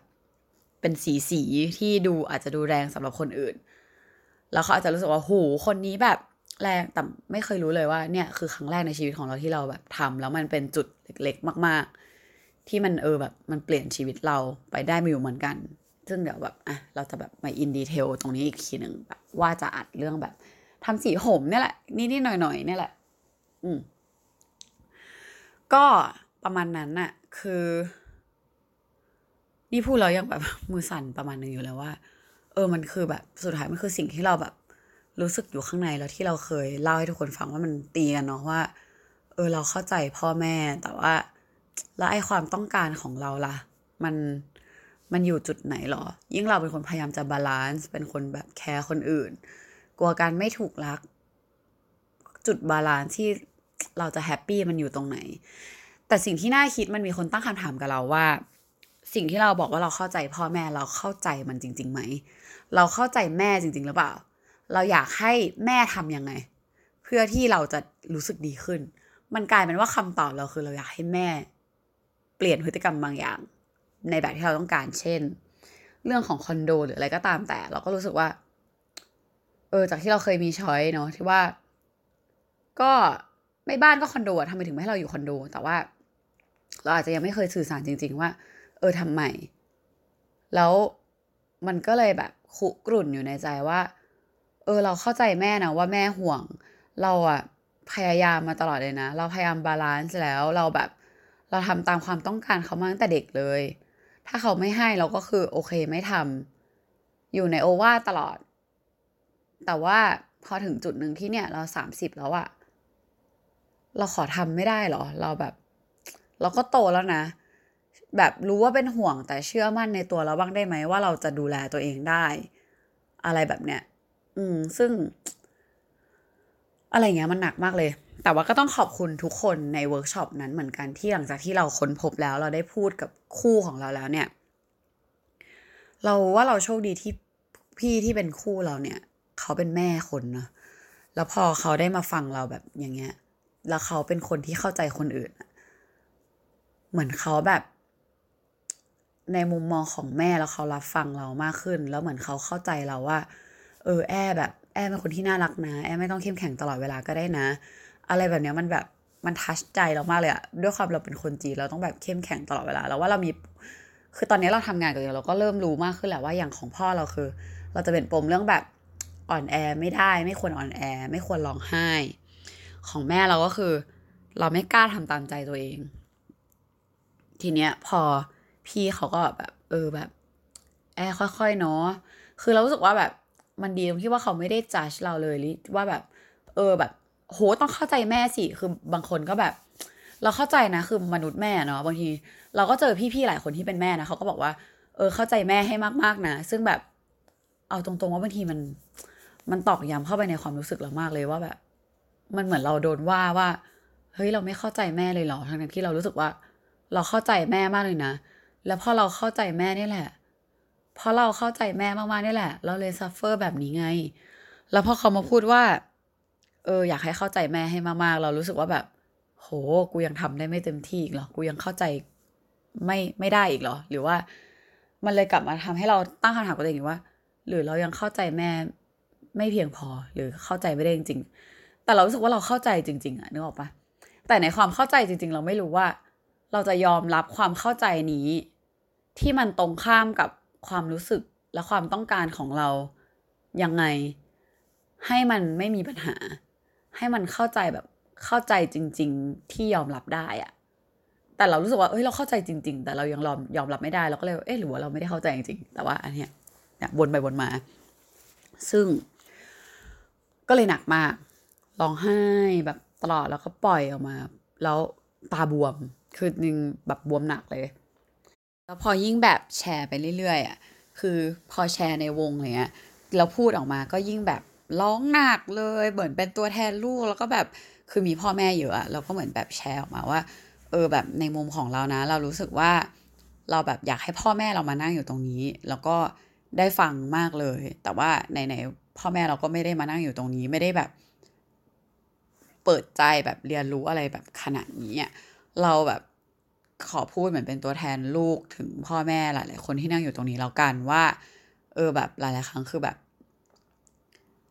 [0.87, 1.43] เป็นสีสี
[1.79, 3.55] ที่ดูอาจจะดูแรงสำหรับคนอื่น
[4.53, 5.33] แล้วเขาอาจจะรู้สึกว่าโห
[5.67, 6.19] คนนี้แบบ
[6.63, 10.87] แรงแต่ไม่เคยรู้เลยว่าเนี่ยคือครั้งแรกในชีวิตของเราที่เราแบบทำแล้วมันเป็นจุด
[11.23, 11.85] เล็กๆ มาก
[12.27, 14.39] ๆ ที่มันเออแบบมันเปลี่ยนชีวิตเรา
[14.71, 15.57] ไปได้มาอยู่เหมือนกัน
[16.09, 20.35] ซึ่งเดี๋ยวแบบอะเราจะแบบมาอินดีเทลตรงนี้อีกทีหนึ่งแบบว่าจะอัดเรื่องแบบ
[20.85, 22.93] ทำสีผมเนี่ยแหละนิดๆหน่อยๆเนี่ยแหละ
[23.65, 23.79] อืม
[25.75, 25.85] ก็
[26.45, 27.65] ประมาณนั้นน่ะ คือ
[29.77, 31.93] นี่พูดแล้วยังแบบมือสั่นประมาณนึงอยู่แล้วว่า
[32.53, 34.55] เออมันคือแบบสุดท้ายมันคือสิ่งที่เราแบบ
[35.21, 38.61] รู้สึกอยู่ข้างในแล้วที่เราเคยเล่าให้ทุกคนฟังว่ามันตีกันเนาะว่า
[39.35, 41.13] เออเราเข้าใจพ่อแม่แต่ว่า
[41.99, 43.57] แล้วไอ้ความต้องการของเราล่ะ
[44.05, 44.15] มัน
[45.13, 49.31] มันอยู่จุดไหนหรอ ยิ่งเราเป็นคนพยายามจะ balance เป็นคนแบบแคร์คนอื่น
[49.99, 51.01] กลัวการไม่ถูกรัก
[52.47, 53.29] จุด balance ที่
[53.99, 55.19] เราจะ happy มันอยู่ตรงไหน
[56.09, 58.27] แต่สิ่งที่น่าคิดมันมีคนตั้งคำถามกับเราว่า
[59.15, 62.01] สิ่งที่เราบอกว่าเราเข้าใจพ่อแม่เราเข้าใจมันจริงๆไหม
[62.75, 64.13] เราเข้าใจแม่จริง ๆ หรือเปล่า
[64.73, 65.33] เราอยากให้
[65.67, 66.33] แม่ทำยังไง
[67.05, 67.79] เพื่อที่เราจะ
[68.15, 68.81] รู้สึกดีขึ้น
[69.35, 71.29] มันกลายเป็นว่าคำตอบเราคือเราอยากให้แม่
[72.37, 73.39] เปลี่ยนพฤติกรรมบางอย่าง
[74.11, 75.21] ในแบบที่เราต้องการ เช่น
[76.07, 78.29] เรื่องของคอนโดหรืออะไรก็ตามแต่ เราก็รู้สึกว่า
[79.71, 81.41] เออจากที่เราเคยมีช้อยเนาะที่ว่า
[82.81, 82.93] ก็
[83.67, 85.77] ไม่บ้านก็คอนโดทำไมถึงไม่ให้เราอยู่คอนโด แต่ว่า
[86.85, 88.29] เราอาจจะยังไม่เคยสื่อสารจริง ๆ ว่า
[88.79, 89.23] เออทำไม
[90.55, 90.73] แล้ว
[91.67, 93.81] มันก็เลยแบบคุกรุ่นอยู่ในใจว่า
[94.65, 96.43] เออเราเข้าใจแม่นะว่าแม่ห่วง
[97.03, 97.41] เราอะ
[97.93, 100.91] พยายามมาตลอดเลยนะ เราพยายาม balance แล้วเราแบบ
[101.51, 103.63] เราทำตามความต้องการเขามาตั้งแต่เด็กเลย
[104.27, 108.39] ถ้าเขาไม่ให้เราก็คือโอเคไม่ทำอยู่ในโอวาตลอด
[109.67, 109.99] แต่ว่า
[110.45, 112.49] พอถึงจุดหนึ่งที่เนี่ย เราสามสิบแล้วอะ
[113.99, 115.55] เราขอทำไม่ได้หรอ เราแบบ
[116.41, 117.23] เราก็โตแล้วนะ
[118.17, 122.27] แบบรู้ว่าเป็นห่วงแต่เชื่อมั่นในตัวเราบ้างได้ไหมว่าเราจะดูแลตัวเองได้
[123.27, 123.83] อะไรแบบเนี้ย
[124.37, 124.91] อืม ซึ่ง
[126.93, 127.91] อะไรเงี้ยมันหนักมากเลย
[128.23, 134.27] แต่ว่าก็ต้องขอบคุณทุกคนในเวิร์กช็อปนั้นเหมือนกันที่หลังจากที่เราค้นพบแล้ว เราได้พูดกับคู่ของเราแล้วเนี่ย
[136.05, 137.13] เราว่าเราโชคดีที่
[137.79, 138.99] พี่ที่เป็นคู่เราเนี่ย
[139.41, 140.49] เขาเป็นแม่คนเนาะ
[141.15, 143.13] แล้วพอเขาได้มาฟังเราแบบอย่างเงี้ย
[143.69, 145.31] แล้วเขาเป็นคนที่เข้าใจคนอื่น
[146.91, 147.63] เหมือนเขาแบบ
[149.35, 153.19] ในมุมมองของแม่แล้วเขารับฟังเรามากขึ้น แล้วเหมือนเขาเข้าใจเราว่า
[153.85, 157.47] เออแอแบบแอเป็นคนที่น่ารักนะ แอไม่ต้องเข้มแข็งตลอดเวลาก็ได้นะ
[158.11, 158.85] อะไรแบบเนี้ยมันแบบ
[159.27, 163.31] มันทัชใจเรามากเลยอะด้วยความเราเป็นคนจีนเราต้องแบบเข้มแข็งตลอดเวลาแล้วว่าเรามี
[164.17, 167.29] คือตอนนี้เราทำงานกับเราก็เริ่มรู้มากขึ้นแหละว่าอย่างของพ่อเราคือ
[167.73, 168.63] เราจะเป็นปมเรื่องแบบ
[169.31, 170.81] อ่อนแอไม่ได้ ไม่ควรอ่อนแอ
[171.13, 171.89] ไม่ควรร้องไห้
[172.89, 173.73] ของแม่เราก็คือ
[174.39, 175.79] เราไม่กล้าทำตามใจตัวเอง
[177.41, 178.01] ทีเนี้ยพอ
[178.67, 180.09] พี่เขาก็แบบ เออแบบ
[180.97, 181.85] แอค่อยๆเนาะ
[182.43, 183.13] คือเรารู้สึกว่าแบบ
[183.63, 185.37] มันดีตรงที่ว่าเขาไม่ได้จัดเราเลย
[185.75, 186.03] ว่าแบบ
[186.57, 186.93] เออแบบ
[187.29, 189.53] โหต้องเข้าใจแม่สิคือบางคนก็แบบ
[190.23, 192.09] เราเข้าใจนะคือมนุษย์แม่เนาะบางที
[192.57, 194.51] เราก็เจอพี่ๆหลายคนที่เป็นแม่นะเขาก็บอกว่า
[194.97, 196.81] เออเข้าใจแม่ให้มากๆนะซึ่งแบบ
[197.71, 198.59] เอาตรงๆว่าบางทีมัน
[199.51, 201.57] มันตอกย้ำเข้าไปในความรู้สึกเรามากเลยว่าแบบ
[202.37, 203.49] มันเหมือนเราโดนว่าว่า
[204.15, 206.29] เฮ้ยเราไม่เข้าใจแม่เลยเหรอทั้งที่เรารู้สึกว่า
[206.95, 208.13] เราเข้าใจแม่มากเลยนะ
[208.67, 210.09] แล้วพอเราเข้าใจแม่นี่แหละ
[210.99, 213.87] เพราะเราเข้าใจแม่มากๆนี่แหละ เราเลย suffer แบบนี้ไง
[214.73, 215.63] แล้วพอเขามาพูดว่า
[216.65, 218.85] เออ อยากให้เข้าใจแม่ให้มากๆ เรารู้สึกว่าแบบ
[219.41, 219.49] โห
[219.93, 221.85] กูยังทำได้ไม่เต็มที่อีกเหรอ กูยังเข้าใจ
[222.87, 224.17] ไม่ไม่ได้อีกเหรอ หรือว่า
[225.05, 226.99] มันเลยกลับมาทำให้เราตั้งคำถามกับตัวเองว่า
[227.49, 228.51] หรือเรายังเข้าใจแม่
[229.37, 231.21] ไม่เพียงพอ หรือเข้าใจไม่ได้จริง
[231.53, 233.69] ๆ แต่เรารู้สึกว่าเราเข้าใจจริง ๆอะนึกออกปะ
[234.29, 235.87] แต่ในความเข้าใจจริง ๆ เราไม่รู้ว่า
[236.53, 238.29] เราจะยอมรับความเข้าใจนี้
[239.19, 240.31] ที่มันตรงข้ามกับ
[240.69, 241.23] ความรู้สึก
[241.55, 242.69] และความต้องการของเรา
[243.63, 243.85] ยังไง
[245.07, 246.15] ให้มันไม่มีปัญหา
[246.97, 247.87] ให้มันเข้าใจแบบ
[248.25, 250.53] เข้าใจจริง ๆ ที่ยอมรับได้อะ
[251.37, 256.31] แต่เรารู้สึกว่าเอ้ยเราเข้าใจจริง ๆ แต่เรายังยอมยอมรับไม่ได้เราก็เลยเอ๊ะหรือว่าเราไม่ได้เข้าใจจริงๆแต่ว่าอันเนี้ย
[256.79, 257.49] เนี่ยวนไปวนมา
[258.71, 258.87] ซึ่ง
[260.49, 261.13] ก็เลยหนักมาก
[261.81, 262.21] ร้องไห้
[262.67, 264.17] แบบตลอดแล้วก็ปล่อยออกมา
[264.63, 264.79] แล้ว
[265.33, 265.75] ตาบวม
[266.17, 267.65] คือนึงแบบบวมหนักเลย
[268.67, 270.57] แล้วพอยิ่งแบบแชร์ไปเรื่อยๆอะ
[271.01, 271.19] คือ
[271.51, 272.73] พอแชร์ในวงอะไรเงี้ย
[273.17, 274.43] เราพูดออกมาก็ยิ่งแบบ
[274.81, 277.47] ร้องหนักเลยเหมือนเป็นตัวแทนลูกแล้วก็แบบ
[277.91, 280.21] คือมีพ่อแม่เยอะอะเราก็เหมือนแบบแชร์ออกมาว่า
[280.71, 282.71] เออแบบในมุมของเรานะ เรารู้สึกว่า
[283.51, 285.97] เราแบบอยากให้พ่อแม่เรามานั่งอยู่ตรงนี้ แล้วก็
[286.59, 290.91] ได้ฟังมากเลย แต่ว่าไหนๆพ่อแม่เราก็ไม่ได้มานั่งอยู่ตรงนี้ไม่ได้แบบ
[292.65, 294.95] เปิดใจแบบเรียนรู้อะไรแบบขนาดนี้
[295.63, 296.03] เราแบบ
[296.91, 301.03] ขอพูดเหมือนเป็นตัวแทนลูกถึงพ่อแม่หลาย ๆ คนที่นั่งอยู่ตรงนี้แล้วกันว่า
[301.75, 302.97] เออแบบหลาย ๆ ครั้งคือแบบ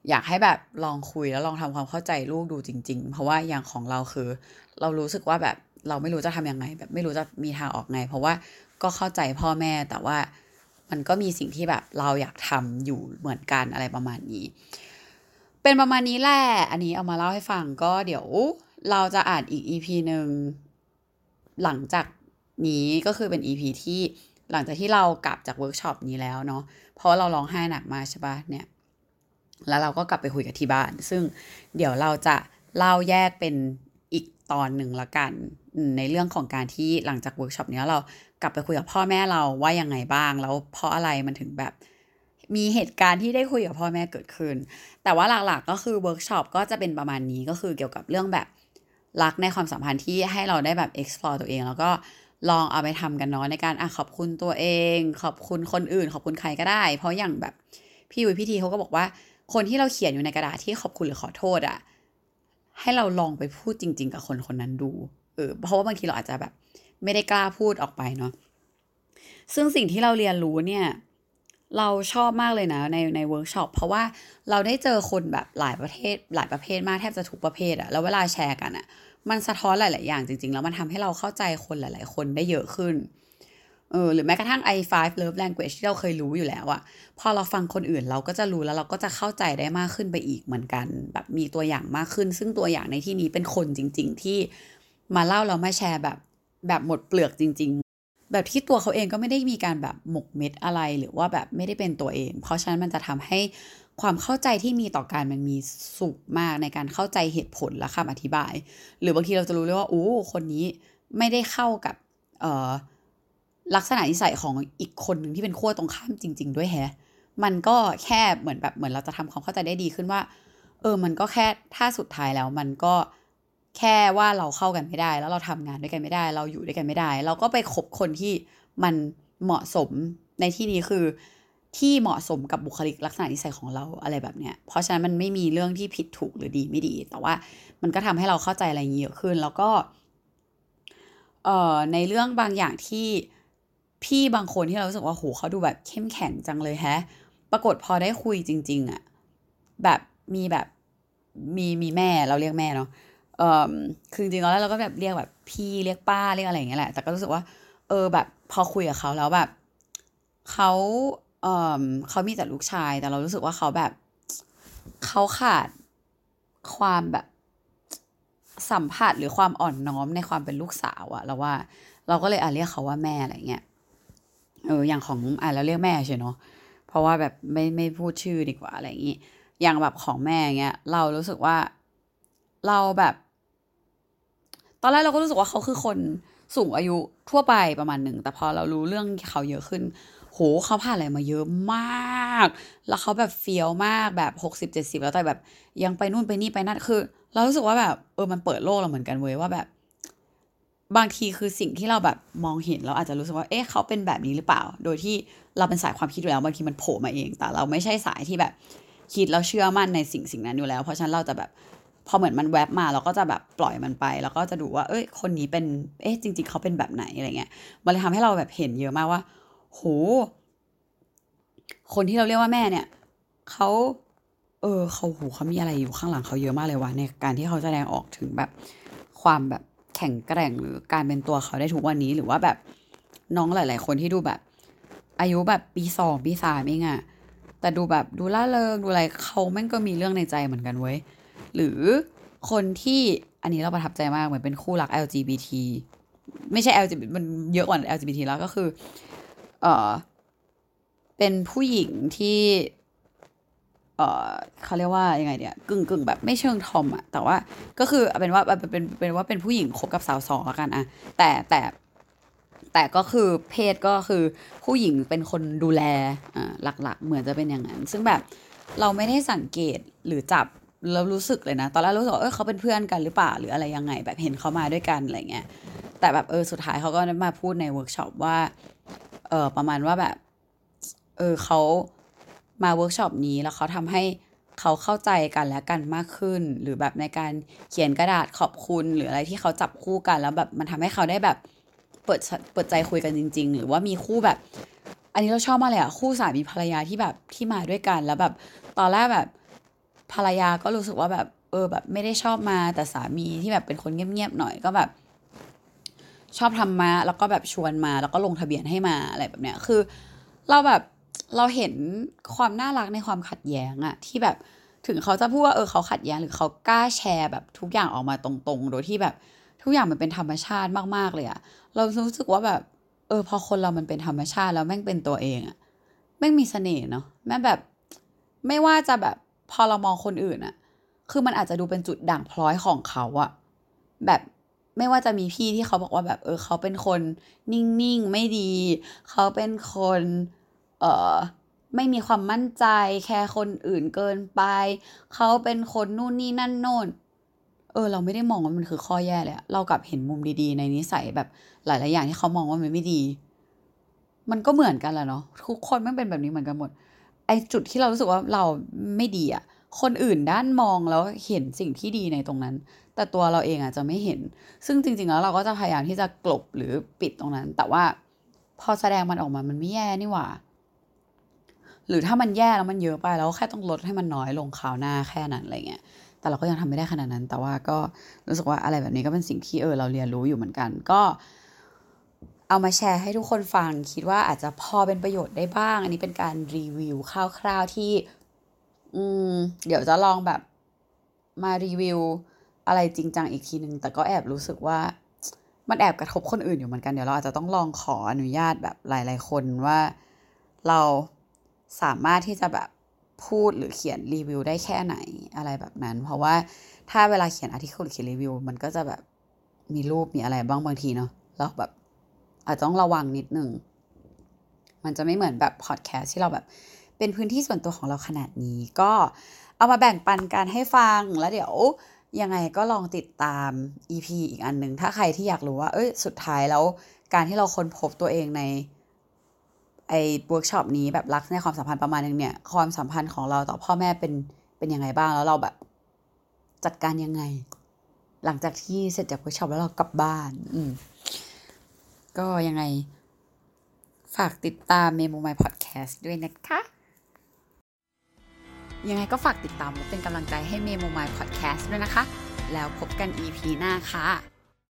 [0.09, 4.27] อยากให้แบบลองคุยแล้วลองทำความเข้าใจลูกดูจริง ๆ เพราะว่าอย่างของเราคือ
[4.81, 5.57] เรารู้สึกว่าแบบ
[5.87, 8.33] เราไม่รู้จะทำยังไง แบบไม่รู้จะมีทางออกไง เพราะว่า
[8.83, 10.17] ก็เข้าใจพ่อแม่แต่ว่า
[10.89, 14.45] มันก็มีสิ่งที่แบบเราอยากทำอยู่เหมือนกันอะไรประมาณนี้
[15.63, 18.25] เป็นประมาณนี้แหละอันนี้เอามาเล่าให้ฟังก็เดี๋ยว
[18.91, 20.27] เราจะอ่านอีก EP หนึ่ง
[21.63, 22.05] หลังจาก
[22.67, 24.01] นี้ก็คือเป็น EP ที่
[24.51, 26.61] หลังจากที่เรากลับจากเวิร์กช็อปนี้แล้วเนาะ
[26.95, 28.65] เพราะเราร้องไห้หนักมาใช่ปะเนี่ย
[29.67, 31.21] แล้วเราก็กลับไปคุยกับที่บ้าน ซึ่ง
[31.77, 32.35] เดี๋ยวเราจะ
[32.77, 33.55] เล่าแยกเป็น
[34.13, 35.31] อีกตอนหนึ่งละกัน
[35.97, 37.97] ในเรื่องของการที่หลังจากเวิร์กช็อปนี้เรา
[38.41, 41.73] กลับไปคุยกับพ่อแม่เราว่ายังไงบ้าง แล้วเพราะอะไรมันถึงแบบ
[42.55, 44.55] มีเหตุการณ์ที่ได้คุยกับพ่อแม่เกิดขึ้น
[45.03, 48.47] แต่ว่าหลักๆก็คือเวิร์กช็อปก็จะเป็นประมาณนี้ก็คือเกี่ยวกับเรื่องแบบ
[49.23, 51.89] รักในความสัมพันธ์ที่ให้เราได้แบบ explore ตัวเอง แล้วก็
[52.49, 57.53] ลองเอาไปทำกันเนาะในการอะขอบคุณตัวเอง ขอบคุณคนอื่น ขอบคุณใครก็ได้ เพราะอย่างแบบ
[58.11, 59.05] พี่ยุ้ยพี่ทีเขาก็บอกว่า
[59.53, 61.77] คนที่เราเขียนอยู่ในกระดาษที่ขอบคุณหรือขอโทษอะ
[62.79, 64.91] ให้เราลองไปพูดจริง ๆ กับคนคนนั้นดู
[65.35, 66.51] เออเพราะว่าบางทีเราอาจจะแบบ
[67.03, 68.31] ไม่ได้กล้าพูดออกไปเนาะ
[69.53, 70.85] ซึ่งสิ่งที่เราเรียนรู้เนี่ย
[71.77, 74.03] เราชอบมากเลยนะในในเวิร์กช็อปเพราะว่า
[74.49, 78.85] เราได้เจอคนแบบหลายประเทศหลายประเภทมากแทบจะทุกประเภทอะแล้วเวลาแชร์กันอะ
[79.29, 82.95] มันสะท้อนหลาย ๆ อย่างจริง ๆ แล้วมันทำให้เราเข้าใจคนหลาย ๆ คนได้เยอะขึ้น
[83.91, 86.81] เออหรือแม้กระทั่ง ไอ้ 5 love language ที่เราเคยรู้อยู่แล้วอะ
[87.19, 94.37] พอเราฟังคนอื่นเราก็จะรู้แล้วเราก็จะเข้าใจได้มากขึ้นไปอีกเหมือนกัน แบบมีตัวอย่างมากขึ้น ซึ่งตัวอย่างในที่นี้เป็นคนจริง ๆ ที่
[95.15, 96.17] มาเล่าเรามาแชร์แบบ
[96.67, 103.39] แบบหมดเปลือกจริง ๆ แบบที่ตัวเขาเองก็ไม่ได้มีการแบบหมกเม็ดอะไรหรือว่าแบบไม่ได้เป็นตัวเอง เพราะฉะนั้นมันจะทำให้
[104.01, 105.57] ความเข้าใจที่มีต่อการมันมี
[105.99, 108.53] สุขมากในการเข้าใจเหตุผลและคำอธิบาย
[109.01, 110.65] หรือบางทีเราจะรู้เลยว่าโอ้คนนี้
[111.17, 111.95] ไม่ได้เข้ากับ
[112.41, 112.71] เออ
[113.75, 116.91] ลักษณะนิสัยของอีกคนหนึ่งที่เป็นขั้วตรงข้ามจริง ๆ ด้วยแฮะ
[117.43, 120.21] มันก็แค่เหมือนแบบเหมือนเราจะทำความเข้าใจได้ดีขึ้นว่า
[120.81, 122.93] เออ มันก็แค่ถ้าสุดท้ายแล้วมันก็
[123.77, 128.33] แค่ว่าเราเข้ากันไม่ได้ แล้วเราทำงานด้วยกันไม่ได้ เราอยู่ด้วยกันไม่ได้ เราก็ไปคบคนที่
[128.83, 128.95] มัน
[129.43, 129.89] เหมาะสม
[130.39, 131.05] ในที่นี้คือ
[131.77, 137.33] ที่เหมาะสมกับบุคลิกลักษณะนิสัยของเราอะไรแบบเนี้ย เพราะฉะนั้นมันไม่มีเรื่องที่ผิดถูกหรือดีไม่ดี แต่ว่า
[137.81, 139.69] มันก็ทำให้เราเข้าใจอะไรเยอะขึ้น แล้วก็
[141.45, 143.07] เอ่อในเรื่องบางอย่างที่
[144.03, 147.01] พี่บางคนที่เรารู้สึกว่าโหเขาดูแบบเข้มแข็งจังเลยแฮะ
[147.51, 149.01] ปรากฏพอได้คุยจริง ๆอะ
[149.83, 149.99] แบบ
[150.35, 150.67] มีแบบ
[151.57, 152.89] มีมีแม่เราเรียกแม่เนาะ
[153.37, 153.71] เออ
[154.13, 157.41] คือจริงๆแล้วเราก็แบบเรียกแบบพี่เรียกป้าเรียกอะไรอย่างเงี้ยแหละ แต่ก็รู้สึกว่า
[157.89, 159.49] เออแบบพอคุยกับเขาแล้วแบบ
[160.51, 160.71] เขา
[161.41, 161.47] เอ
[161.79, 163.91] อเขามีแต่ลูกชาย แต่เรารู้สึกว่าเขาแบบ
[165.05, 165.67] เขาขาด
[166.75, 167.25] ความแบบ
[168.71, 171.53] สัมผัสหรือความอ่อนน้อมในความเป็นลูกสาวอะเราว่า
[172.07, 173.63] เราก็เลยอะเรียกเขาว่าแม่อะไรเงี้ย
[174.67, 176.35] เอออย่างของอะเราเรียกแม่ใช่เนาะ
[176.87, 179.17] เพราะว่าแบบไม่ไม่พูดชื่อดีกว่าอะไรอย่างงี้
[179.61, 181.57] อย่างแบบของแม่เงี้ยเรารู้สึกว่า
[182.67, 183.15] เราแบบ
[184.81, 185.97] ตอนแรกเราก็รู้สึกว่าเขาคือคน
[186.55, 186.97] สูงอายุ
[187.29, 189.81] ทั่วไปประมาณหนึ่งแต่พอเรารู้เรื่องเขาเยอะขึ้น
[190.35, 192.47] โหเขาผ่านอะไรมาเยอะมาก
[192.87, 195.39] แล้วเขาแบบเฟี้ยวมากแบบหกสิบเจ็ดสิบแล้วแต่แบบ
[195.83, 196.99] ยังไปนู่นไปนี่ไปนั่นคือ
[197.33, 199.67] เรารู้สึกว่าแบบเออมันเปิดโลกเราเหมือนกันเว้ยว่าแบบ
[200.97, 205.15] บางทีคือสิ่งที่เราแบบมองเห็นเราอาจจะรู้สึกว่าเอ๊ะเขาเป็นแบบนี้หรือเปล่า โดยที่
[205.57, 208.53] เราเป็นสายความคิดอยู่แล้วบางทีมันโผล่มาเอง แต่เราไม่ใช่สายที่แบบ
[209.13, 211.49] คิดแล้วเชื่อมั่นในสิ่งสิ่งนั้นอยู่แล้ว เพราะฉะนั้นเราจะแบบ
[212.07, 215.65] พอเหมือนมันแวบมาเราก็จะแบบปล่อยมันไป แล้วก็จะดูว่า เอ้ย คนนี้เป็น
[216.01, 217.49] เอ๊ะจริง ๆ เขาเป็นแบบไหนอะไรเงี้ย
[217.85, 219.21] มันเลยทำให้เราแบบเห็นเยอะมากว่า
[219.75, 219.81] โห
[221.93, 222.85] คนที่เราเรียกว่าแม่เนี่ย
[223.51, 223.69] เขา
[224.61, 228.49] เออเขาหูเขามีอะไรอยู่ข้างหลังเขาเยอะมากเลยว่ะในการที่เขาแสดงออกถึงแบบ
[229.21, 229.63] ความแบบ
[229.95, 232.57] แข็งแกร่งหรือการเป็นตัวเขาได้ทุกวันนี้หรือว่าแบบ
[233.37, 234.39] น้องหลาย ๆ คนที่ดูแบบ
[235.19, 236.99] อายุแบบปีสองปีสามเองอะ
[237.59, 240.97] แต่ดูแบบดูล่าเริงดูอะไรเขาแม่งก็มีเรื่องในใจเหมือนกันเว้ย
[241.55, 241.79] หรือ
[242.49, 243.01] คนที่
[243.43, 245.47] อันนี้เราประทับใจมากเหมือนเป็นคู่รัก LGBT
[246.51, 247.23] ไม่ใช่ LGBT มัน
[247.53, 248.67] เยอะกว่า LGBT แล้วก็คือ
[249.61, 249.89] เออ
[251.17, 252.39] เป็นผู้หญิงที่
[253.97, 254.31] เอเออ
[254.63, 257.35] เขาเรียกว่ายังไงเนี่ยกึ่งกึ่งแบบไม่เชิงทอมอะแต่ว่า
[257.79, 260.83] ก็คือเป็นว่าเป็นเป็นว่าเป็นผู้หญิงคบกับสาวสองแล้วกันอะ
[261.17, 261.61] แต่แต่
[262.73, 264.23] แต่ก็คือเพศก็คือ
[264.65, 265.81] ผู้หญิงเป็นคนดูแล
[266.35, 266.51] อ่า
[266.83, 268.21] หลักๆ เหมือนจะเป็นอย่างนั้น ซึ่งแบบ
[268.79, 270.45] เราไม่ได้สังเกตหรือจับ
[270.93, 275.45] เรารู้สึกเลยนะ ตอนแรกรู้สึกว่าเออเขาเป็นเพื่อนกันหรือเปล่าหรืออะไรยังไง แบบเห็นเขามาด้วยกันอะไรเงี้ย
[275.99, 278.37] แต่แบบเออสุดท้ายเขาก็มาพูดในเวิร์กช็อปว่า
[279.29, 280.15] เออประมาณว่าแบบ
[281.17, 281.59] เออเขา
[282.63, 284.03] มาเวิร์กช็อปนี้แล้วเขาทำให้
[284.59, 287.31] เขาเข้าใจกันและกันมากขึ้น หรือแบบในการ
[287.71, 291.37] เขียนกระดาษขอบคุณหรืออะไรที่เขาจับคู่กัน แล้วแบบมันทำให้เขาได้แบบ
[292.05, 292.19] เปิด
[292.53, 294.37] เปิดใจคุยกันจริง ๆ หรือว่ามีคู่แบบ
[295.13, 298.33] อันนี้เราชอบมากเลยอะคู่สามีภรรยาที่แบบที่มาด้วยกัน แล้วแบบ
[298.79, 299.27] ตอนแรกแบบ
[300.13, 304.89] ภรรยาก็รู้สึกว่าแบบเออแบบไม่ได้ชอบมาแต่สามีที่แบบเป็นคนเงียบๆหน่อยก็แบบ
[306.37, 309.79] ชอบทำมาแล้วก็แบบชวนมา แล้วก็ลงทะเบียนให้มาอะไรแบบเนี้ยคือ
[310.49, 310.81] เราแบบ
[311.37, 311.73] เราเห็น
[312.35, 314.35] ความน่ารักในความขัดแย้งอะที่แบบ
[314.87, 319.15] ถึงเขาจะพูดว่าเออเขาขัดแย้งหรือเขากล้าแชร์แบบทุกอย่างออกมาตรงๆ โดยที่แบบ
[319.63, 321.39] ทุกอย่างมันเป็นธรรมชาติมากๆเลยอะ
[321.75, 322.61] เรารู้สึกว่าแบบ
[323.09, 325.57] เออ พอคนเรามันเป็นธรรมชาติแล้วแม่งเป็นตัวเองอะ
[326.19, 327.59] แม่งมีเสน่ห์เนาะแม่แบบ
[328.47, 329.15] ไม่ว่าจะแบบ
[329.51, 330.55] พอเรามองคนอื่นอะ
[331.11, 333.29] คือมันอาจจะดูเป็นจุดด่างพร้อยของเขาอะ
[334.05, 334.21] แบบ
[334.77, 337.01] ไม่ว่าจะมีพี่ที่เขาบอกว่าแบบเออเขาเป็นคน
[337.51, 338.51] นิ่งๆไม่ดี
[339.09, 340.01] เขาเป็นคน
[340.79, 341.15] เออ
[341.75, 342.65] ไม่มีความมั่นใจ
[343.05, 344.41] แค่คนอื่นเกินไป
[345.15, 346.87] เขาเป็นคนนู่นนี่นั่นโน่น
[347.73, 351.27] เออเราไม่ได้มองว่ามันคือข้อแย่เลยเรากลับเห็นมุมดีๆ ในนิสัยแบบ
[351.65, 353.01] หลายๆอย่างที่เขามองว่ามันไม่ดี
[354.31, 356.69] มันก็เหมือนกันแหละเนาะทุกคนไม่เป็นแบบนี้เหมือนกันหมด
[357.27, 358.43] ไอจุดที่เรารู้สึกว่าเรา
[358.97, 359.43] ไม่ดีอะ
[359.81, 362.55] คนอื่นด้านมองแล้วเห็นสิ่งที่ดีในตรงนั้น
[362.95, 364.19] แต่ตัวเราเองอาจจะไม่เห็น
[364.65, 366.71] ซึ่งจริง ๆ แล้วเราก็จะพยายามที่จะกลบหรือ
[367.01, 367.83] ปิดตรงนั้น แต่ว่า
[368.61, 370.27] พอแสดงมันออกมามันไม่แย่นี่หว่า
[371.87, 375.81] หรือถ้ามันแย่แล้วมันเยอะไปเราแค่ต้องลดให้มันน้อยลงคราวหน้าแค่นั้นอะไรเงี้ย
[376.19, 377.77] แต่เราก็ยังทำไม่ได้ขนาดนั้น แต่ว่าก็
[378.27, 381.01] รู้สึกว่าอะไรแบบนี้ก็เป็นสิ่งที่เออเราเรียนรู้อยู่เหมือนกัน ก็
[382.49, 386.97] เอามาแชร์ให้ทุกคนฟัง คิดว่าอาจจะพอเป็นประโยชน์ได้บ้าง อันนี้เป็นการรีวิว
[387.39, 387.91] คร่าวๆที่
[388.95, 389.33] อืม
[389.67, 390.41] เดี๋ยวจะลองแบบ
[391.43, 391.99] มารีวิว
[392.67, 394.79] อะไรจริงจังอีกทีหนึงแต่ก็แอบรู้สึกว่า
[395.69, 399.79] มันแอบกระทบคนอื่นอยู่เหมือนกันเดี๋ยวเราอาจจะต้องลองขออนุญาตแบบหลาย ๆ คนว่า
[400.67, 400.81] เรา
[401.81, 402.69] สามารถที่จะแบบ
[403.25, 404.95] พูดหรือเขียนรีวิวได้แค่ไหน
[405.37, 406.33] อะไรแบบนั้น เพราะว่า
[406.91, 409.01] ถ้าเวลาเขียนอาร์ติเคิลหรือเขียนรีวิว มันก็จะแบบ
[409.73, 411.71] มีรูปมีอะไรบ้างบางทีเนาะแล้วแบบ
[412.47, 413.49] อาจจะต้องระวังนิดนึง
[414.83, 416.45] มันจะไม่เหมือนแบบพอดแคสต์ที่เราแบบ
[416.97, 418.91] เป็นพื้นที่ส่วนตัวของเราขนาดนี้ ก็
[419.57, 421.53] เอามาแบ่งปันกันให้ฟังแล้วเดี๋ยว
[422.21, 423.51] ยังไงก็ลองติดตาม
[423.91, 426.63] EP อีกอันหนึ่งถ้าใครที่อยากรู้ว่า เอ้ยสุดท้ายแล้ว
[427.13, 428.41] การที่เราค้นพบตัวเองใน
[429.89, 434.13] ไอ้เวิร์กช็อปนี้แบบรักในความสัมพันธ์ประมาณนึงเนี่ย ความสัมพันธ์ของเราต่อพ่อแม่เป็น
[434.57, 435.55] เป็นยังไงบ้างแล้วเราแบบ
[436.65, 437.23] จัดการยังไง
[438.25, 440.69] หลังจากที่เสร็จจากเวิร์กช็อปแล้วเรากลับบ้าน อืม
[442.17, 442.63] ก็ยังไง
[444.15, 446.74] ฝากติดตาม Memo My Podcast ด้วยนะคะ
[448.89, 452.03] ยังไงก็ฝากติดตามและเป็นกำลังใจให้ Memo My Podcast ด้วยนะคะ
[452.53, 454.34] แล้วพบกัน EP หน้าค่ะ